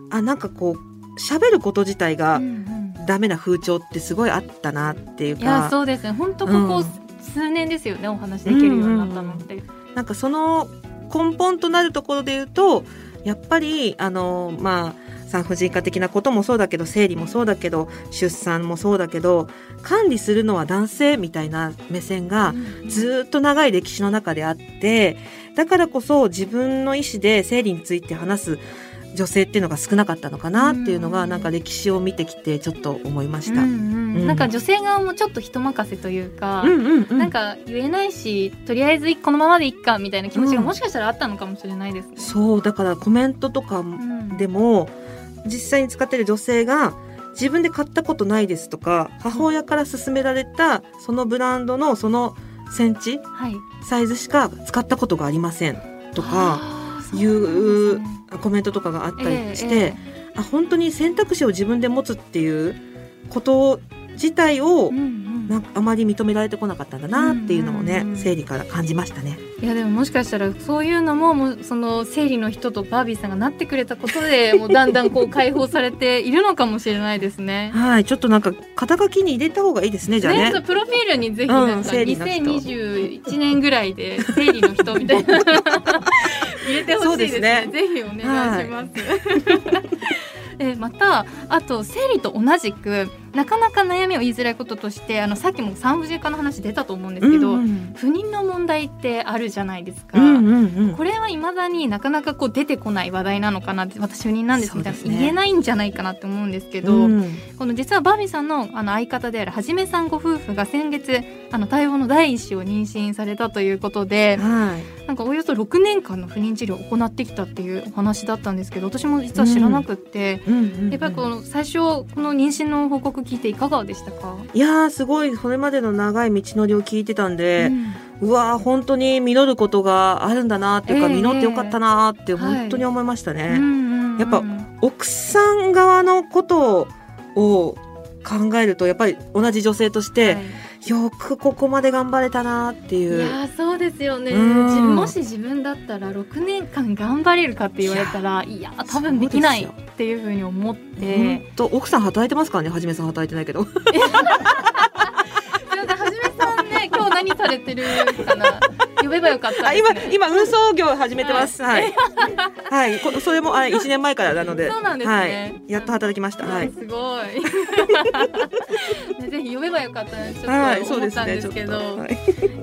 [0.10, 2.86] あなんかこう喋ること自体がうんうん。
[3.06, 6.12] ダメな風潮ってすごいあったなっていういやか、そうですね。
[6.14, 6.86] 本当ここうん。
[7.22, 9.62] 数年ですよね、お話できるようになったのって、
[9.94, 10.68] なんかその
[11.14, 12.84] 根本となるところで言うと
[13.24, 19.50] やっぱりあのまあ産婦人科的なこともそうだけど生理もそうだけど出産もそうだけど
[19.82, 22.54] 管理するのは男性みたいな目線がう
[22.86, 22.90] ん。
[22.90, 25.18] ずーっと長い歴史の中であって
[25.56, 28.60] だからこそ自分の意思で生理について話す
[29.16, 31.14] 女性っていうのが少なかったのかなっていうのうん。
[31.14, 33.62] がなんか歴史を見てきてちょっと思いました。
[33.62, 34.28] うんうんうん。
[34.28, 37.18] なんか女性側もちょっと人任せというか、うんうんうん。
[37.18, 40.66] なんか言えないしとりあえずこのままでいっかみたいな気持ちがうん。
[40.66, 42.14] もしかしたらあったのかもしれないですね。
[42.18, 44.38] そうだからコメントとかうん。
[44.38, 44.90] でも
[45.46, 46.94] 実際に使ってる女性が
[47.32, 52.36] 自分で買ったことないですとか母親から勧められたそのブランドのその
[52.72, 53.56] センチはい、
[53.88, 55.82] サイズしか使ったことがありません
[56.16, 56.60] とか
[57.20, 59.94] いそうコメントとかがあったりして、え
[60.36, 62.76] あ本当に選択肢を自分で持つっていう
[63.30, 63.80] こと
[64.16, 64.92] 自体を
[65.48, 69.38] なんかあまり認められてこなかったんだなっていうのをね、うんうんうん生理から感じましたね。
[69.62, 77.72] いやでももしかしたらそういうのももうその生理の人とバービーさんがなってくれたことで もうだんだんこう解放されているのかもしれないですね。
[77.74, 80.52] はい、ちょっとなんか肩書きに入れた方がいいですね、じゃあね。
[80.52, 85.40] そうプロフィールにぜひなんうんか生理の人2021年ぐらいで生理の人みたいな
[86.66, 87.62] 入れてほしいですね。
[87.66, 87.88] そうですね。
[87.88, 88.90] ぜひお願いします。
[90.60, 97.94] えまたあと生理と同じくなかなか悩みを言いづらいこととしてあのさっきも産婦人科の話出たと思うんですけど、うんうん。
[97.96, 100.18] 不妊の問題ってあるじゃないですか。
[100.18, 100.96] うんうんうん。
[100.96, 104.78] これはいまだになかなかこう出てこない話題なのかなって私不妊なんです。
[104.78, 107.38] みたいな、ね言えないんじゃないかなって思うんですけど、うん。
[107.58, 111.22] この実はバービーさんのあの相方であるはじめさんご夫婦が先月
[111.52, 114.96] あの待望の第一子を妊娠されたということではい。
[115.08, 120.90] なんかおよそ6年間の不妊治療を行ってきたっていうお話だったんですけど私も実は知らなくって、うんうんうん。
[120.90, 127.70] やっぱりこの最初この妊娠の報告聞いていかがでしたか、いやーすごいそれまでの長い道のりを聞いてたんで、
[128.22, 128.30] うん。
[128.30, 134.20] うわー本当に実ることがあるんだなっていうか、ええ実ってよかったなーってはい本当に思いましたね、うんうんうん。
[134.20, 134.44] やっぱ
[134.82, 136.88] 奥さん側のこと
[137.36, 137.76] を
[138.24, 140.44] 考えるとやっぱり同じ女性として、はい
[140.88, 144.32] よくここまで頑張れたなーっていいうやーそうですよね。
[144.32, 144.96] うん。
[144.96, 152.70] もし自分だったら6年間頑張れるかって言われたらいや多分できないっていうふうに思っ本て当奥さん働いてますからね。
[152.70, 153.66] はじめさん働いてないけど
[156.56, 157.84] さんね今日何されてる
[158.26, 158.60] かな？
[159.02, 161.62] 呼べばよかったあです、ね、今今運送業始めてます。
[161.62, 161.94] はい。
[162.70, 164.70] はい、こそれもあ1年前からなので。
[164.72, 165.16] そうなんですね。
[165.16, 166.46] はい、やっと働きました。
[166.46, 166.68] はい。
[166.68, 167.26] あすごい。
[169.22, 171.36] ねぜひ呼べばよかったなちょはいっと思ったんそうですね。
[171.36, 172.00] ですけど、ちょっと。
[172.02, 172.12] はい。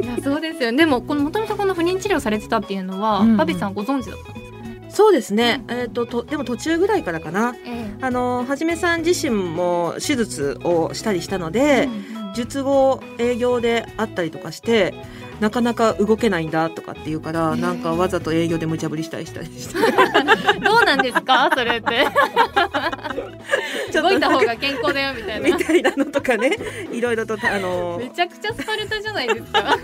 [0.03, 0.73] いやそうですよ。
[0.73, 4.53] ねでもこのもともとこの不妊治療されてたっていうのは、バビさんご存知だったんですか？
[4.91, 7.55] そうですね、えっ、ととでも途中ぐらいからかな。
[7.65, 14.95] えあのはじめさん自身も手術をしたりしたのえで、うんうん術後営業であったりとかして
[15.41, 19.75] なかなか動けないんだとかっていうから、なんかわざと営業で無茶ぶりしたりしたりして。
[20.63, 21.51] どうなんですか？
[21.57, 22.07] それって。
[24.01, 25.57] 動いた方が健康だよみたいな。
[25.57, 26.51] みたいなのとかね。
[26.93, 29.77] いろいろとあのめちゃくちゃスパルタじゃないですか。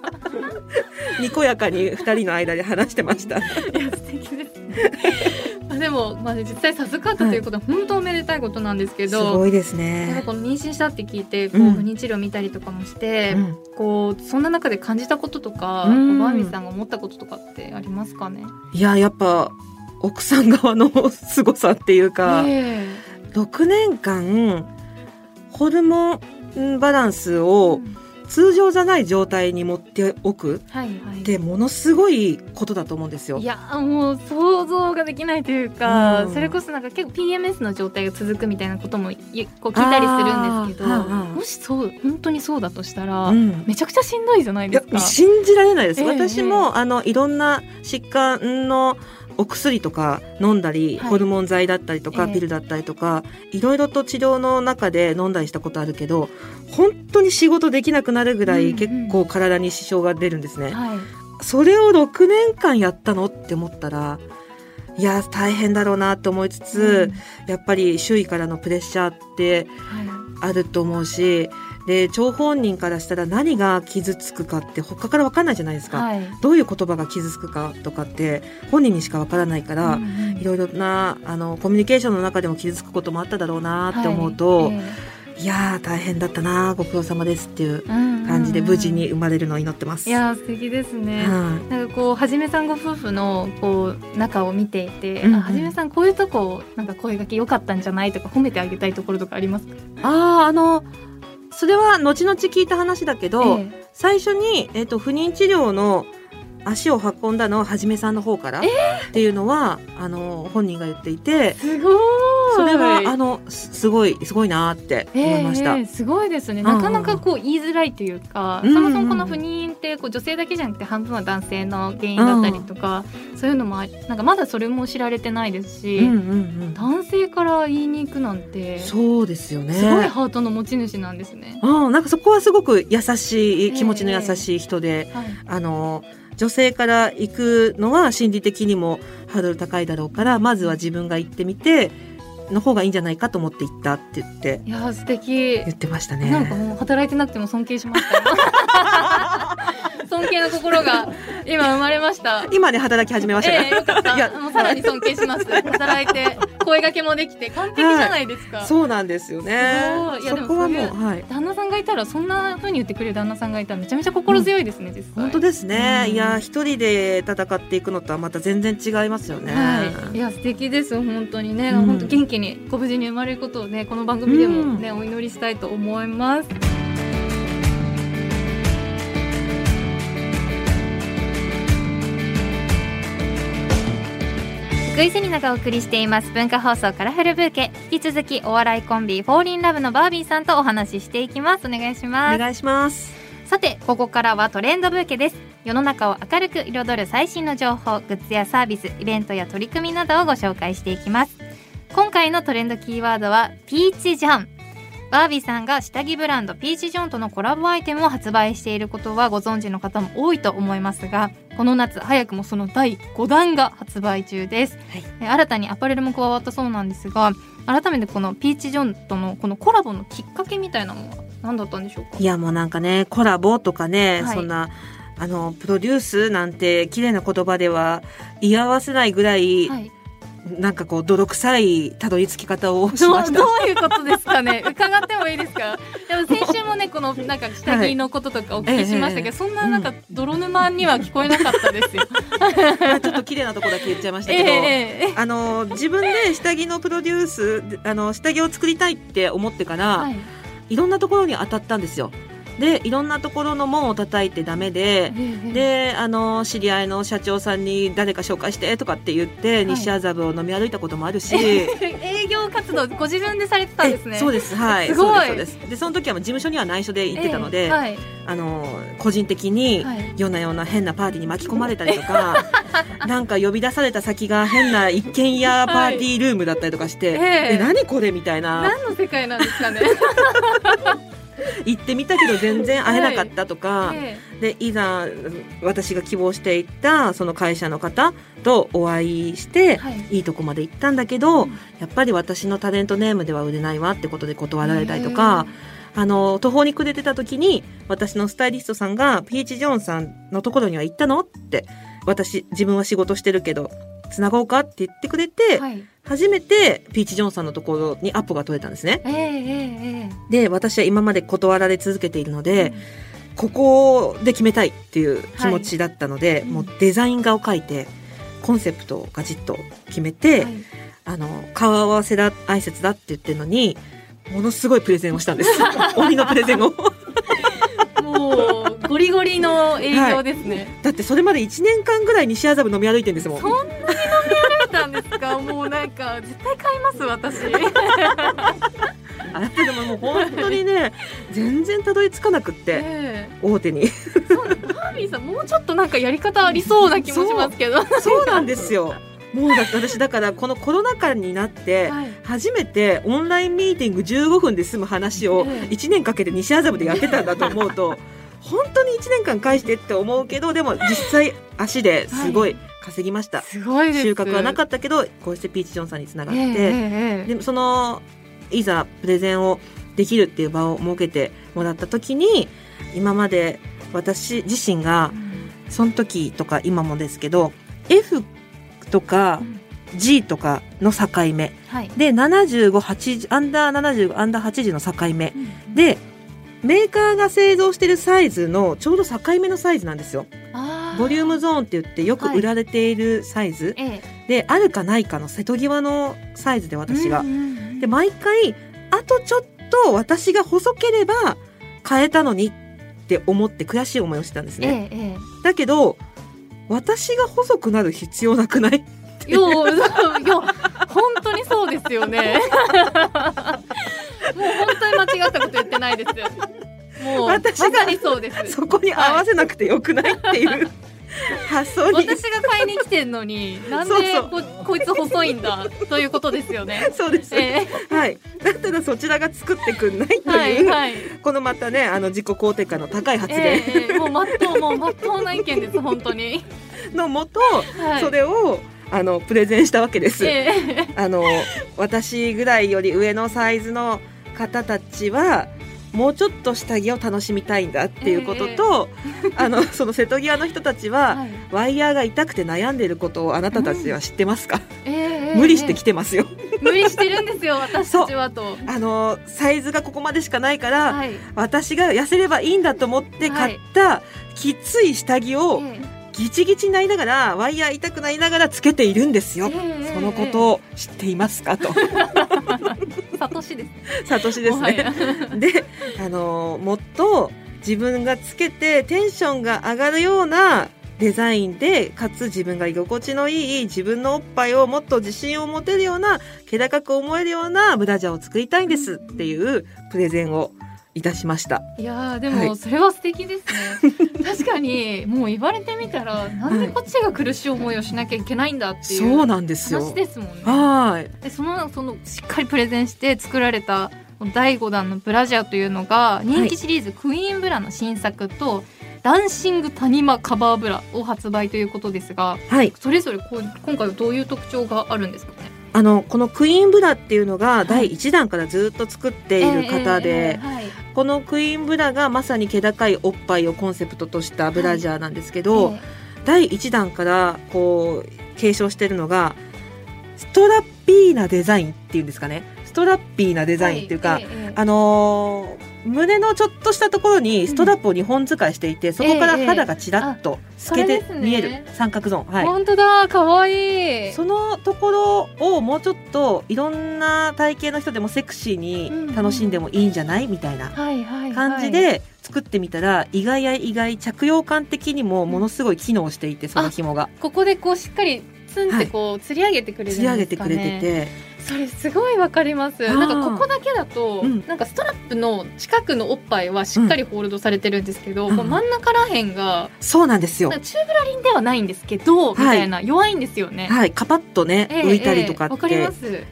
[1.20, 3.38] にこやかに二人の間で話してました。
[3.38, 3.46] いや
[3.92, 4.74] 素敵ですね。
[4.74, 5.53] まあ
[5.84, 10.14] でも、まあ、実際授かったということは本当おめでたいことなんですけすど、ごいですね。
[10.20, 10.22] ぱ。
[10.24, 13.56] この妊娠したって聞いてこう、うん不妊治療見たりとかもして、うん。
[13.76, 16.18] こうそんな中で感じたこととか、うん。
[16.18, 19.52] バーミーさんが思ったこととかってありますかね、いややっぱ
[20.00, 22.86] 奥さん側の凄さっていうか、え
[23.34, 24.66] 6年間
[25.50, 26.18] ホルモ
[26.58, 28.03] ンバランスえをうん
[28.34, 31.20] 通常じゃない状態に持っておくはいはい。
[31.20, 33.38] ってものすごいことだと思うんですよ。
[33.38, 33.44] い。
[33.44, 36.34] やもう想像ができないというか、うん。
[36.34, 39.16] それこそなんか結構 PMS の状態が続くみたいなこともい
[39.60, 43.62] こう聞いたりするんですけど、あーはあはあもしそう本当にそうだとしたら、うん。
[43.68, 44.98] めちゃくちゃしんどいじゃないですか。
[44.98, 48.96] 信じられないです、ええ私も、あのいろんな疾患の
[49.36, 51.10] お薬とか飲んだり、はい。
[51.10, 52.34] ホルモン剤だったりとか、ええ。
[52.34, 56.28] ピルだったりとかいろいろと治療の中で飲んだりしたことあるけど
[56.70, 58.76] 本当に仕事できなくなるぐらいうんうん。
[58.76, 60.98] 結構体に支障が出るんですね、はい。
[61.42, 64.18] それを6年間やったのって思ったら
[64.96, 67.12] いや大変だろうなって思いつつ、
[67.48, 71.50] やっぱり周囲からのプレッシャーってはあると思うし
[71.86, 76.26] で張本人からしたら何が傷つくかって他から分かんないじゃないですか、いはい。
[76.40, 84.82] どういう言葉が傷つくかとかって本人にしか分からないから、うんうんいろいろなあのコミュニケーションの中でも傷つくこともあっただろうなって思うと、はい。
[85.38, 88.26] い、やー大変だったなご苦労様ですっていうええうんうんうん。
[88.26, 90.08] 感じで無事に生まれるのを祈ってます。
[90.08, 91.26] いやー素敵ですね。
[91.26, 91.70] はい。
[91.70, 95.34] なんかこうはじめさんご夫婦のこう仲を見ていて、うんうん。
[95.36, 99.74] あはじめさんこういうとこなんか声掛け良かったんじゃないとか褒めてあげたいところとかありますか？
[100.02, 100.82] あああの
[101.56, 103.86] それは後々聞いた話だけど、ええ。
[103.92, 106.04] 最初に、えっと不妊治療の
[106.64, 108.60] 足を運んだのははじめさんの方から？
[108.60, 108.62] っ
[109.12, 111.94] ていうのは、あの本人が言っていてすごい。
[112.56, 115.76] それはあのすすごいすごいなって思いました。
[115.76, 116.62] ええすごいですね。
[116.62, 123.04] うんうんなかなかこう言いづらいというか、うんうんそもそもこの不妊ってこう女性だけじゃなくて半分は男性の原因だったりとか、
[123.36, 126.14] そういうのもあなんかまだそれも知られてないですし、うんうんう
[126.70, 129.74] ん男性から言いに行くなんてすそうですよね。
[129.80, 131.60] ごいハートの持ち主なんですね。
[131.62, 135.26] うん、なんかそこはすごく優しい気持ちの優しい人で、はい。
[135.46, 136.04] あの
[136.36, 141.90] 女性から行くのは心理的にもハードル高いだろうからまずは自分が行ってみて
[142.50, 145.54] の方がいいんじゃないかと思って行ったって言っていやー素敵。
[145.54, 146.30] 言ってましたね。
[146.30, 148.22] なんかもう働いてなくても尊敬しましたよ。
[150.14, 151.12] 尊敬の心が
[151.44, 152.46] 今生まれました。
[152.52, 154.16] 今ね働き始めましたええよかった。
[154.16, 155.44] いやもうさらに尊敬します。
[155.44, 158.64] 働いて声掛けもできて完璧じゃないですか。
[158.64, 159.52] そうなんですよね。
[160.20, 160.24] い。
[160.24, 161.24] いやそこはもでもうはい。
[161.28, 165.12] 旦那さんがいたらそんな風に言ってくれる旦那さんがいたらめちゃめちゃ心強いですね、実際。
[165.16, 166.14] 本当ですね、うん。
[166.14, 171.86] いや一人で戦っていくのとはまた全然違いますよね、はい、いや素敵です本当にね、うん。
[171.86, 176.83] 本当元気にご無事に生まれることをねこの番組でもね、お祈りしたいと思います。
[184.94, 186.30] 福井セリナがお送りしています。
[186.30, 187.72] 文化放送カラフルブーケ。
[187.90, 191.66] 引き続きお笑いコンビフォーリンラブのバービーさんとお話ししていきます。
[191.66, 192.38] お願いしおます。
[192.38, 193.12] 願いします。
[193.44, 195.36] さてここからはトレンドブーケです。
[195.64, 201.36] 世の中を明るく彩る最新の情報グッズやサービスイベントや取り組みなどをご紹介していきます。
[201.92, 204.48] 今回のトレンドキーワードはピーチジャン。
[205.10, 215.04] バービーさんが下着ブランドピーチジョンとのコラボアイテムを発売していることはご存知の方も多いと思いますがこの夏早くもその第5弾が発売中です、はい。
[215.20, 217.32] え新たにアパレルも加わったそうなんですが
[217.66, 222.18] 改めてこのピーチジョンとのこのコラボのきっかけみたいなのは何だったんでしょうか？
[222.18, 224.36] いやもうなんかねコラボとかね、はい。
[224.36, 224.68] そんな
[225.16, 228.02] あのプロデュースなんて綺麗な言葉では
[228.40, 229.90] 言い合わせないぐらい、はい
[230.58, 233.38] なんかこう泥臭いたどり着き方をしました。
[233.40, 234.62] どういうことですかね？
[234.66, 235.78] 伺ってもいいですか？
[236.08, 242.02] でも先週もねこのなんか下着のこととかお聞きしましたけど、ええそんななんか泥沼には聞こえなかったですよ。
[242.80, 244.56] まあちょっと綺麗なところだけ言っちゃいましたけど、 ええ
[245.06, 245.12] ええ。
[245.16, 250.16] あの自分で下着のプロデュースあの下着を作りたいって思ってから、はい。
[250.70, 252.10] い、ろんなところに当たったんですよ。
[252.58, 255.12] でいろんなところの門を叩いてダメで、
[255.52, 259.66] であの知り合いの社長さんに誰か紹介してとかって言って、い。
[259.66, 261.34] 西麻布を飲み歩いたこともあるし。
[261.36, 264.16] 営業活動ご自分でされてたんですね。
[264.16, 264.54] えそうです。
[264.54, 264.88] はい。
[264.88, 265.26] すごい。
[265.26, 265.70] そうですそうです。
[265.70, 267.98] でその時はもう事務所には内緒で行ってたので、ええはい。
[268.26, 268.66] あの
[268.98, 270.14] 個人的にはい。
[270.16, 272.44] 夜な夜な変なパーティーに巻き込まれたりとか
[273.06, 277.18] なんか呼び出された先が変な一軒家パーティールームだったりとかして、ええ。
[277.54, 278.62] え何これみたいな。
[278.62, 279.80] 何の世界なんですかね。
[281.64, 285.06] 行ってみたけど全然会えなかったとか、えでいざ
[285.62, 288.12] 私が希望していったその会社の方
[288.42, 290.16] とお会いして、えはい。
[290.16, 291.50] いいとこまで行ったんだけど、うん。
[291.80, 295.46] やっぱり私のタレントネームでは売れないわってことで断られたりとか、
[295.96, 301.66] あの途方に暮れてた時に私のスタイリストさんが「ピーチ・ジョンさんのところには行ったの?」って
[302.04, 303.70] 私自分は仕事してるけど
[304.14, 305.84] つなごうかって言ってくれて、はい。
[306.04, 309.02] 初めてピーチ・ジョンさんのところにアポが取れたんですね。
[309.06, 312.72] ええええで私は今まで断られ続けているので、
[313.36, 316.50] ここで決めたいっていう気持ちだったので、い。
[316.50, 317.86] もうデザイン画を描いて
[318.42, 319.56] コンセプトをガチッと
[319.86, 320.54] 決めて、はい。
[321.06, 323.76] あの顔合わせだ挨拶だって言ってるのに
[324.32, 325.50] ものすごいプレゼンをしたんです。
[325.96, 326.72] 鬼のプレゼンを
[328.94, 330.68] ゴリゴリの営業ですね。
[330.84, 335.36] だってそれまで1年間ぐらい西麻布飲み歩いてるんですもんそんなに飲み歩いたんですか？
[335.40, 337.36] もうなんか絶対買います私。
[339.32, 340.92] あでももう本当にね
[341.32, 347.84] 全然たどり着かなくってえ大手にえそうバービーさんもうちょっとなんかやり方ありそうな気もしますけど。
[348.00, 348.94] そうなんですよ
[349.32, 357.98] もうだ私だからこのコロナ禍になってはい初めてオンラインミーティング15分で済む話をええ1年かけて西麻布でやってたんだと思うと
[358.44, 363.94] 本当に1年間返してって思うけどでも実際足ですごい稼ぎました、すごい。
[363.94, 367.26] 収穫はなかっったけどこうしてピーチ・ジョンさんにつながって、ええええええ。
[367.26, 368.02] でもその
[368.50, 369.58] いざプレゼンを
[369.96, 372.48] できるっていう場を設けてもらった時に
[372.94, 373.58] 今まで
[373.92, 375.12] 私自身が
[375.70, 377.52] その時とか今もですけど
[377.88, 378.22] F
[378.90, 379.40] とか
[379.96, 381.52] G とかの境目。
[381.68, 381.90] はい。
[381.96, 385.32] で7580アンダー70アンダー80の境目。
[385.74, 385.96] で
[386.64, 390.26] メーカーが製造してるサイズのちょうど境目のサイズなんですよ。
[390.54, 394.02] あボリュームゾーンって言ってよく売られているサイズ、ええ。
[394.28, 398.54] であるかないかの瀬戸際のサイズで私が、うんうんうんで毎回
[398.92, 399.44] あとちょっ
[399.84, 401.36] と私が細ければ
[401.86, 402.52] 変えたのにっ
[403.08, 405.98] て思って悔しい思いをしてたんですね、えええだけど
[406.70, 408.84] 私が細くなる必要なくない
[409.26, 412.40] いや本当にそうですよね
[414.34, 416.26] もう本当に間違ったこと言ってないですよ。
[417.02, 418.52] もうま私がさにそうです。
[418.52, 420.70] そこに合わせなくてよくないっていう。
[421.48, 421.96] 発想に。
[421.96, 423.94] 私が買いに来てんのになんで
[424.30, 426.88] ここいつ細いんだということですよね。
[426.92, 428.18] そうです、えはい。
[428.42, 430.94] だったらそちらが作ってくんないという、いはい。
[431.22, 436.44] このまたねあの自己肯定感の高い発え言えええもうまっとうもうまっとうな意見です本当に。
[436.92, 438.00] のもと、はい。
[438.00, 438.60] それを
[438.90, 440.88] あのプレゼンしたわけです、ええ。
[440.96, 441.24] あの
[441.76, 444.00] 私ぐらいより上のサイズの
[444.34, 445.48] 方たちは
[445.94, 448.88] もうちょっと下着を楽しみたいんだっていうことと、
[449.36, 451.30] あのその瀬戸際の人たちは、はい。
[451.52, 456.26] ワイヤーが痛くて悩んでいることをあなたたちは知ってますか、ええええ無理してきてますよ、
[456.60, 458.58] 無理してるんですよ 私たちはと。
[458.66, 461.12] あのサイズがここまでしかないから、はい。
[461.36, 464.02] 私が痩せればいいんだと思って買った
[464.34, 471.56] きつい下着をええギチギチになりながらワイヤー痛くなりながらつけているんですよ、ええそのことを知っていますか？
[471.56, 471.72] と。
[473.18, 473.64] サトシで
[474.02, 474.08] す。
[474.08, 474.86] サトシですね。
[475.36, 475.64] で
[476.04, 490.52] あのもっと自分がつけてテンションが上がるようなデザインでかつ自分が居心地のいい自分のおっぱいをもっと自信を持てるような気高く思えるようなブラジャーを作りたいんですっていうプレゼンを
[490.94, 491.62] いたしました。
[491.78, 493.44] いやーではいもそれは素敵です
[493.82, 493.92] ね、
[494.24, 499.94] 確かにもう言われてみたらなんでこっちが苦しい思いをしなきゃいけないんだっていうそうなんですよ話。
[499.94, 501.10] ですもんねはい。
[501.22, 503.90] でそのそのしっかりプレゼンして作られた
[504.32, 508.62] 第5弾のブラジャーというのが人気シリーズ、クイーンブラの新作と
[509.02, 512.72] ダンシング谷間カバーブラを発売ということですがはい。
[512.78, 515.50] それぞれこう今回はどういう特徴があるんですかね？
[515.74, 520.38] あの、このクイーンブラっていうのが第1弾からずっと作っている方で、
[520.94, 529.34] このクイーンブラがまさに気高いおっぱいをコンセプトとしたブラジャーなんですけど、え第1弾からこう継承してるのが
[530.16, 532.42] ストラッピーなデザインっていうんですかね。
[532.42, 534.52] ストラッピーなデえザインっていうか、はええええ。
[534.54, 551.32] あのー胸のちょっとしたところにストラップを2本使いしていて、そこから肌がちらっと透けて見える三角ゾーン、はい、本当だ可愛いそのところをもうちょっといろんな体型の人でもセクシーに楽しんでもいいんじゃないみたいなはいはいはい。
[551.32, 557.10] 感じで作ってみたら意外や意外着用感的にもものすごい機能していてその紐が。
[557.20, 560.26] ここでこうしっかりツンってこう釣り上げてくれるんですか、ね。
[560.26, 562.82] 釣り上げてくれててそれすごいわかります。
[562.82, 564.44] なんかここだけだと、うん。
[564.46, 570.50] なんかストラップの近くのおっぱいはしっかりホールドされてるんですけど、うん真ん中らへんがそうなんですよ。
[570.50, 572.68] チューブラリンではないんですけど、みたい。
[572.68, 573.90] な弱いんですよね、はい。
[573.90, 575.66] カパッとねええ浮いたりとかって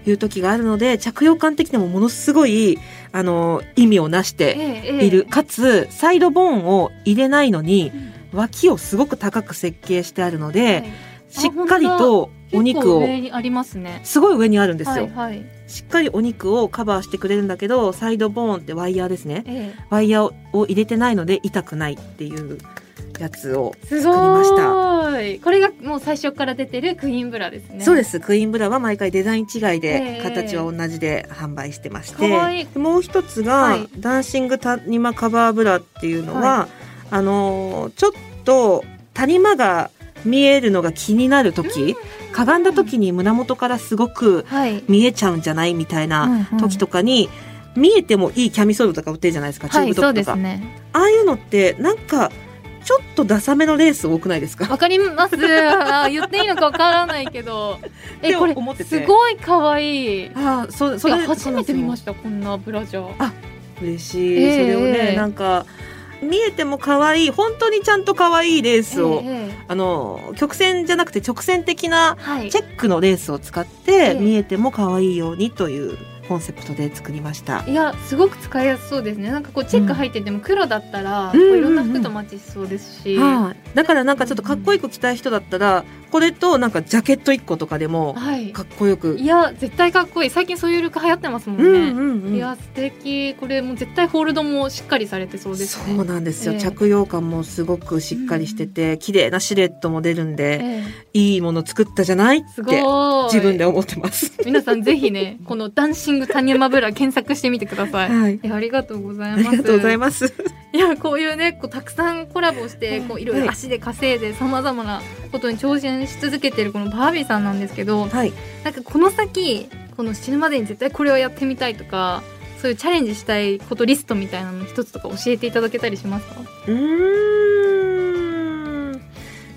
[0.07, 2.79] いう時があるので着用感的にもものすごい
[3.13, 5.27] あの意味をなしてえええいる。
[5.27, 8.13] かつサイドボーンを入れないのにうん。
[8.33, 10.93] 脇をすごく高く設計してあるので、はい。
[11.29, 12.99] しっかりとお肉を。
[13.01, 14.01] 上にありますね。
[14.05, 15.45] すごい上にあるんですよ、はいはい。
[15.67, 19.45] しっかりお肉をカバーしてくれるんだけどサイドボーンってワイヤーですね。
[19.47, 22.59] えワイヤーを入れてないので痛くないっていう
[23.19, 24.73] やつを作りました。
[25.13, 27.81] ごいこれがもう最初から出てるクイーンブラですね。
[27.81, 28.21] そうです。
[28.21, 32.63] クイーンブラは毎回デザイン違いえでえ形は同じで販売してまして、かわい。
[32.63, 33.89] いもう一つが、はい。
[33.99, 36.69] ダンシング谷間カバーブラっていうのは、は
[37.11, 38.13] あのーちょっ
[38.45, 38.85] と
[39.15, 39.91] 谷間が
[40.25, 41.97] 見えるのが気になる時、
[42.33, 44.83] かがんだ時に胸元からすごくはい。
[44.89, 46.59] 見えちゃうんじゃないみたいなうんうん。
[46.61, 47.29] 時とかに、
[47.75, 50.83] 見えてもいいキャミソールとか売ってるじゃないですかチューブトップとか、ですね。
[50.93, 52.31] ああいうのってなんか
[52.85, 54.67] ちょっとダサめのレース多くないですか？
[54.67, 55.37] わかります。
[55.37, 57.79] あー言っていいのかわからないけど。
[58.23, 58.55] えこれ
[58.85, 60.31] すごい可愛い。
[60.35, 63.15] ああそそれ初めて見まししたこんなブラジャー。
[63.19, 63.33] た
[63.81, 65.17] 嬉しい、ええそれをね、ええ。
[65.17, 65.65] なんか
[66.23, 69.65] 見えても可愛い本当にちゃんと可愛いレースを、ええええ。
[69.69, 72.51] あの曲線じゃなくて直線的なはい。
[72.51, 74.15] チェックのレースを使って、ええ。
[74.15, 75.99] 見えても可愛いようにという
[76.29, 77.65] コンセプトで作りました。
[77.67, 79.31] いやすごく使いやすそうですね。
[79.31, 88.53] なんかこうチェック入ってても黒だったら、ういろんな服とマッチしそうですし、はい、だからなんかちょっとかっこいい子着たい人だったらこれとなんかジャケット1個とかでもはい。
[88.53, 90.31] かっこよく、いや絶対かっこいい。
[90.31, 92.35] 最近そういうルック流行ってますもんね、うんうんうん。
[92.35, 93.35] いや素敵。
[93.35, 95.97] これもう絶対ホールドもしっかりされてそうですね。
[95.97, 96.61] そうなんですよ、ええ。
[96.61, 101.19] 着用感もすごくしっかりしてて、綺麗なシルエットも出るんで、ええ。
[101.19, 102.65] いいもの作ったじゃないってい。
[102.65, 104.33] 自分で思ってます。
[104.45, 108.37] 皆さんぜひねこのダンシングタニマブラ検索してみてください、はい。
[108.37, 110.33] いやありがとうございあますりがとうございます。
[110.73, 115.03] いやこういうねこうたくさんコラボしてこういろいろはい足で稼いでさまざまな
[115.33, 118.33] ことに挑戦し続けてるこのバービーさんなんですけどはい。
[118.65, 122.23] なんかこの先この死ぬまでに絶対これをやってみたいとか
[122.61, 126.41] そういうチャレンジしたいことリストみたいなの一つとか教えていただけたりしますか？
[126.69, 127.39] うー
[128.97, 129.03] ん。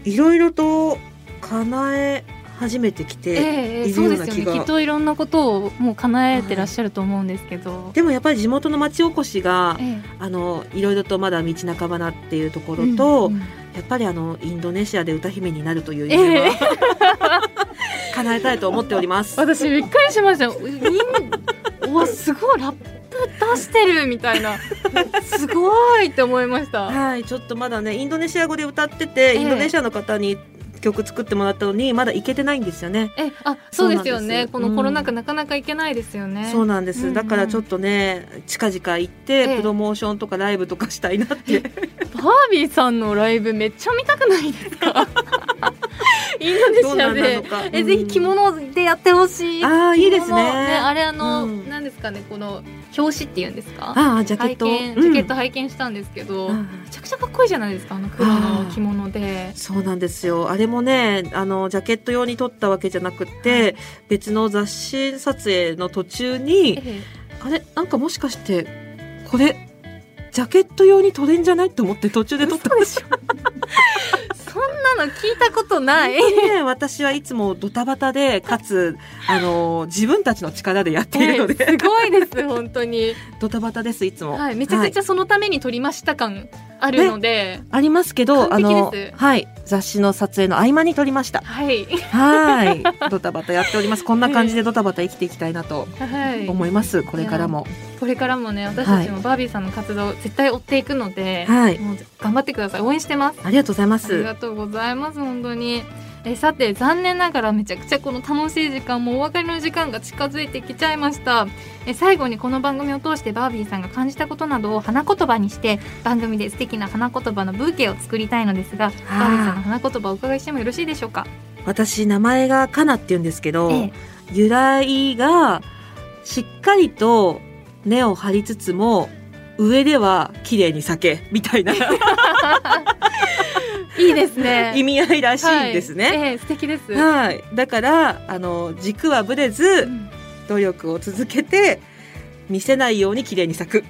[0.03, 0.97] いろいろと
[1.41, 2.23] 叶え
[2.59, 4.59] 始めてきて、ええいるそうですよような気がね。
[4.59, 10.01] きっといろんなことをもう叶えてらっしゃると思うんですけど、でもやっぱり地元の町おこしが、ええ。
[10.19, 13.39] あのいろいろとまだ道半ばなっていうところと、うんうん。
[13.39, 17.41] やっぱりあのインドネシアで歌姫になるというえ夢えは、
[18.15, 19.37] 叶えたいと思っております。
[19.39, 20.47] 私びっくりしました。
[20.47, 20.71] み
[21.89, 22.77] んうわすごいラップ
[23.55, 24.57] 出してるみたいな。
[25.23, 26.83] すごいって思いました。
[26.83, 29.35] はい、ちょっとまだねインドネシア語で歌ってて、ええ。
[29.35, 30.37] インドネシアの方に
[30.85, 33.11] 曲作ってもらったのにまだ行けてないんですよね。
[33.17, 34.47] えあそうですよね。
[34.51, 37.13] このコロナ禍なかなか行けないですよね、そうなんです、うんうん。
[37.15, 39.57] だからちょっとね近々行って、ええ。
[39.57, 41.59] プロモーションとかライブとかしたいなって。
[41.59, 45.07] バービーさんのライブめっちゃ見たくないですか？
[46.39, 47.63] インドネシアでのか。
[47.71, 49.65] えぜひ着物でやってほしい。
[49.65, 50.27] ああいいですね。
[50.27, 52.63] 着物あれあの、うんですかねこの
[52.97, 53.93] 表紙っていうんですか？
[53.95, 54.65] ああジャケット。
[54.65, 55.01] うん。
[55.01, 59.55] ジャケット拝見したんですけど、あめちゃくちゃかっこいいじゃないですかあの黒の着物で。
[59.55, 60.49] そうなんですよ。
[60.49, 63.77] あれもねあのジャケット用に撮ったわけじゃなくて、
[64.09, 67.01] 別の雑誌撮影の途中にえ
[67.41, 68.67] あれなんかもしかして
[69.29, 69.55] これ
[70.31, 71.67] ジャケット用に撮れんじゃない？
[71.67, 73.07] って思って途中で撮ったんですよ。
[74.55, 76.13] そそんなの聞いたことない。
[76.13, 78.97] ね、私はいつもドタバタで、 かつ、
[79.27, 83.13] あの、自分たちの力でやっているので、えーすごいです本当に。
[83.39, 84.37] ドタバタです、いつも。
[84.37, 86.47] はいめちゃくちゃそのために撮りました感
[86.79, 91.41] あるのでありますけど、あのはい、雑誌の撮影の合間に撮りました。
[91.41, 94.03] はいはい、ドタバタやっております。
[94.05, 97.03] こんな感じでドタバタ生きていきたいなとはい思います。
[97.03, 97.65] これからも。
[97.99, 104.23] これからもね私たちもバービーさんの活動絶対追っていくので、はい、もう頑張ってください応援してますありがとうございまありす。
[104.23, 105.81] がとうございます本当に
[106.27, 111.47] えさて残念ながらめちゃくちゃこの楽しい時間もうお別れの時間が近づいてきちゃいました。
[111.85, 121.27] え最後にこの番組を通してバービーさんが感じたことなどを花言葉にして番組で素敵な花言葉のブーケを作りたいのですがバービーさんの花言葉をお伺いしてもよろしいでしょうか？
[121.65, 123.93] 私、名前がかなって言うんですけど、ええ。
[124.33, 125.61] 由来が、
[126.23, 127.39] しっかりと
[127.85, 129.09] 根を張りつつも、
[129.57, 131.73] 上では綺麗に咲け、みたいな。
[133.97, 134.73] いいですね。
[134.75, 136.05] 意味合いらしいんですね。
[136.05, 136.17] はい。
[136.17, 140.09] ええ素敵です、はい、だからあの軸はぶれうずん。
[140.47, 141.79] 努力を続けて
[142.49, 143.83] 見せないように綺麗に咲く。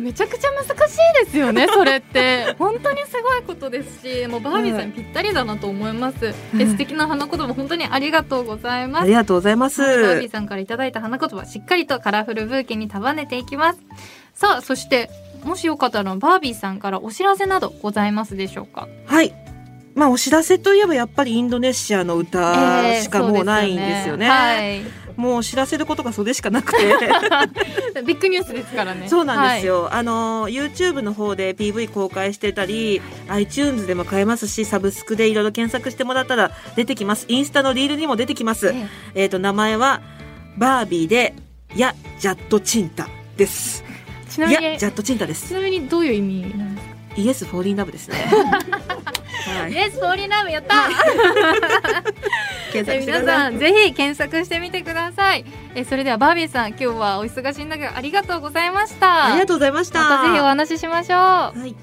[0.00, 2.54] めちゃくちゃ難しいですよね それって。
[2.58, 9.02] 本当にすごいことですしもうバービーさんにぴったりだなと思います、え素敵な花言葉本当にありがとうございます。
[9.02, 9.80] ありがとうございます。
[9.80, 13.80] バービーさんからいただいた花言葉しっかりとカラフルブーケに束ねていきます。
[14.34, 15.10] さあそして
[15.44, 18.88] もしよかったらバービーさんからお知らせなどございますでしょうか？
[19.06, 19.34] はい。
[19.94, 22.38] まあお知らせといえばやっぱりインドネシアの歌
[22.86, 24.28] えーしかもうないんですよね。
[24.28, 24.82] はい
[25.20, 26.78] もう知らせることがそれしかなくて。
[28.04, 29.88] ビッグニュースですからねそうなんですよ。
[29.92, 37.26] あの YouTube の方で PV 公開してたり、iTunes でも買えますし、サブスクでいろいろ検索してもらったら出てきます。
[37.28, 38.66] インスタのリールにも出てきます。
[38.68, 38.76] はい
[39.14, 40.00] ええっ、と名前は
[40.56, 41.34] バービーで
[41.76, 43.84] やジャットチンタです。
[44.26, 45.48] えちないみにやジャットチンタです。
[45.48, 46.89] ちなみにどういう意味なんですか？
[47.16, 48.16] イエスフォーリンラブですね。
[49.60, 49.72] はい。
[49.72, 50.74] イエスフォーリーラブ やった
[52.72, 53.24] 検皆。
[53.24, 55.44] さんぜひ検索してみてください
[55.74, 59.98] えそれではバービーさん今日はお忙しい中ありがとうございましたありがとうございました。
[60.04, 61.74] またぜひお話ししましょうはい。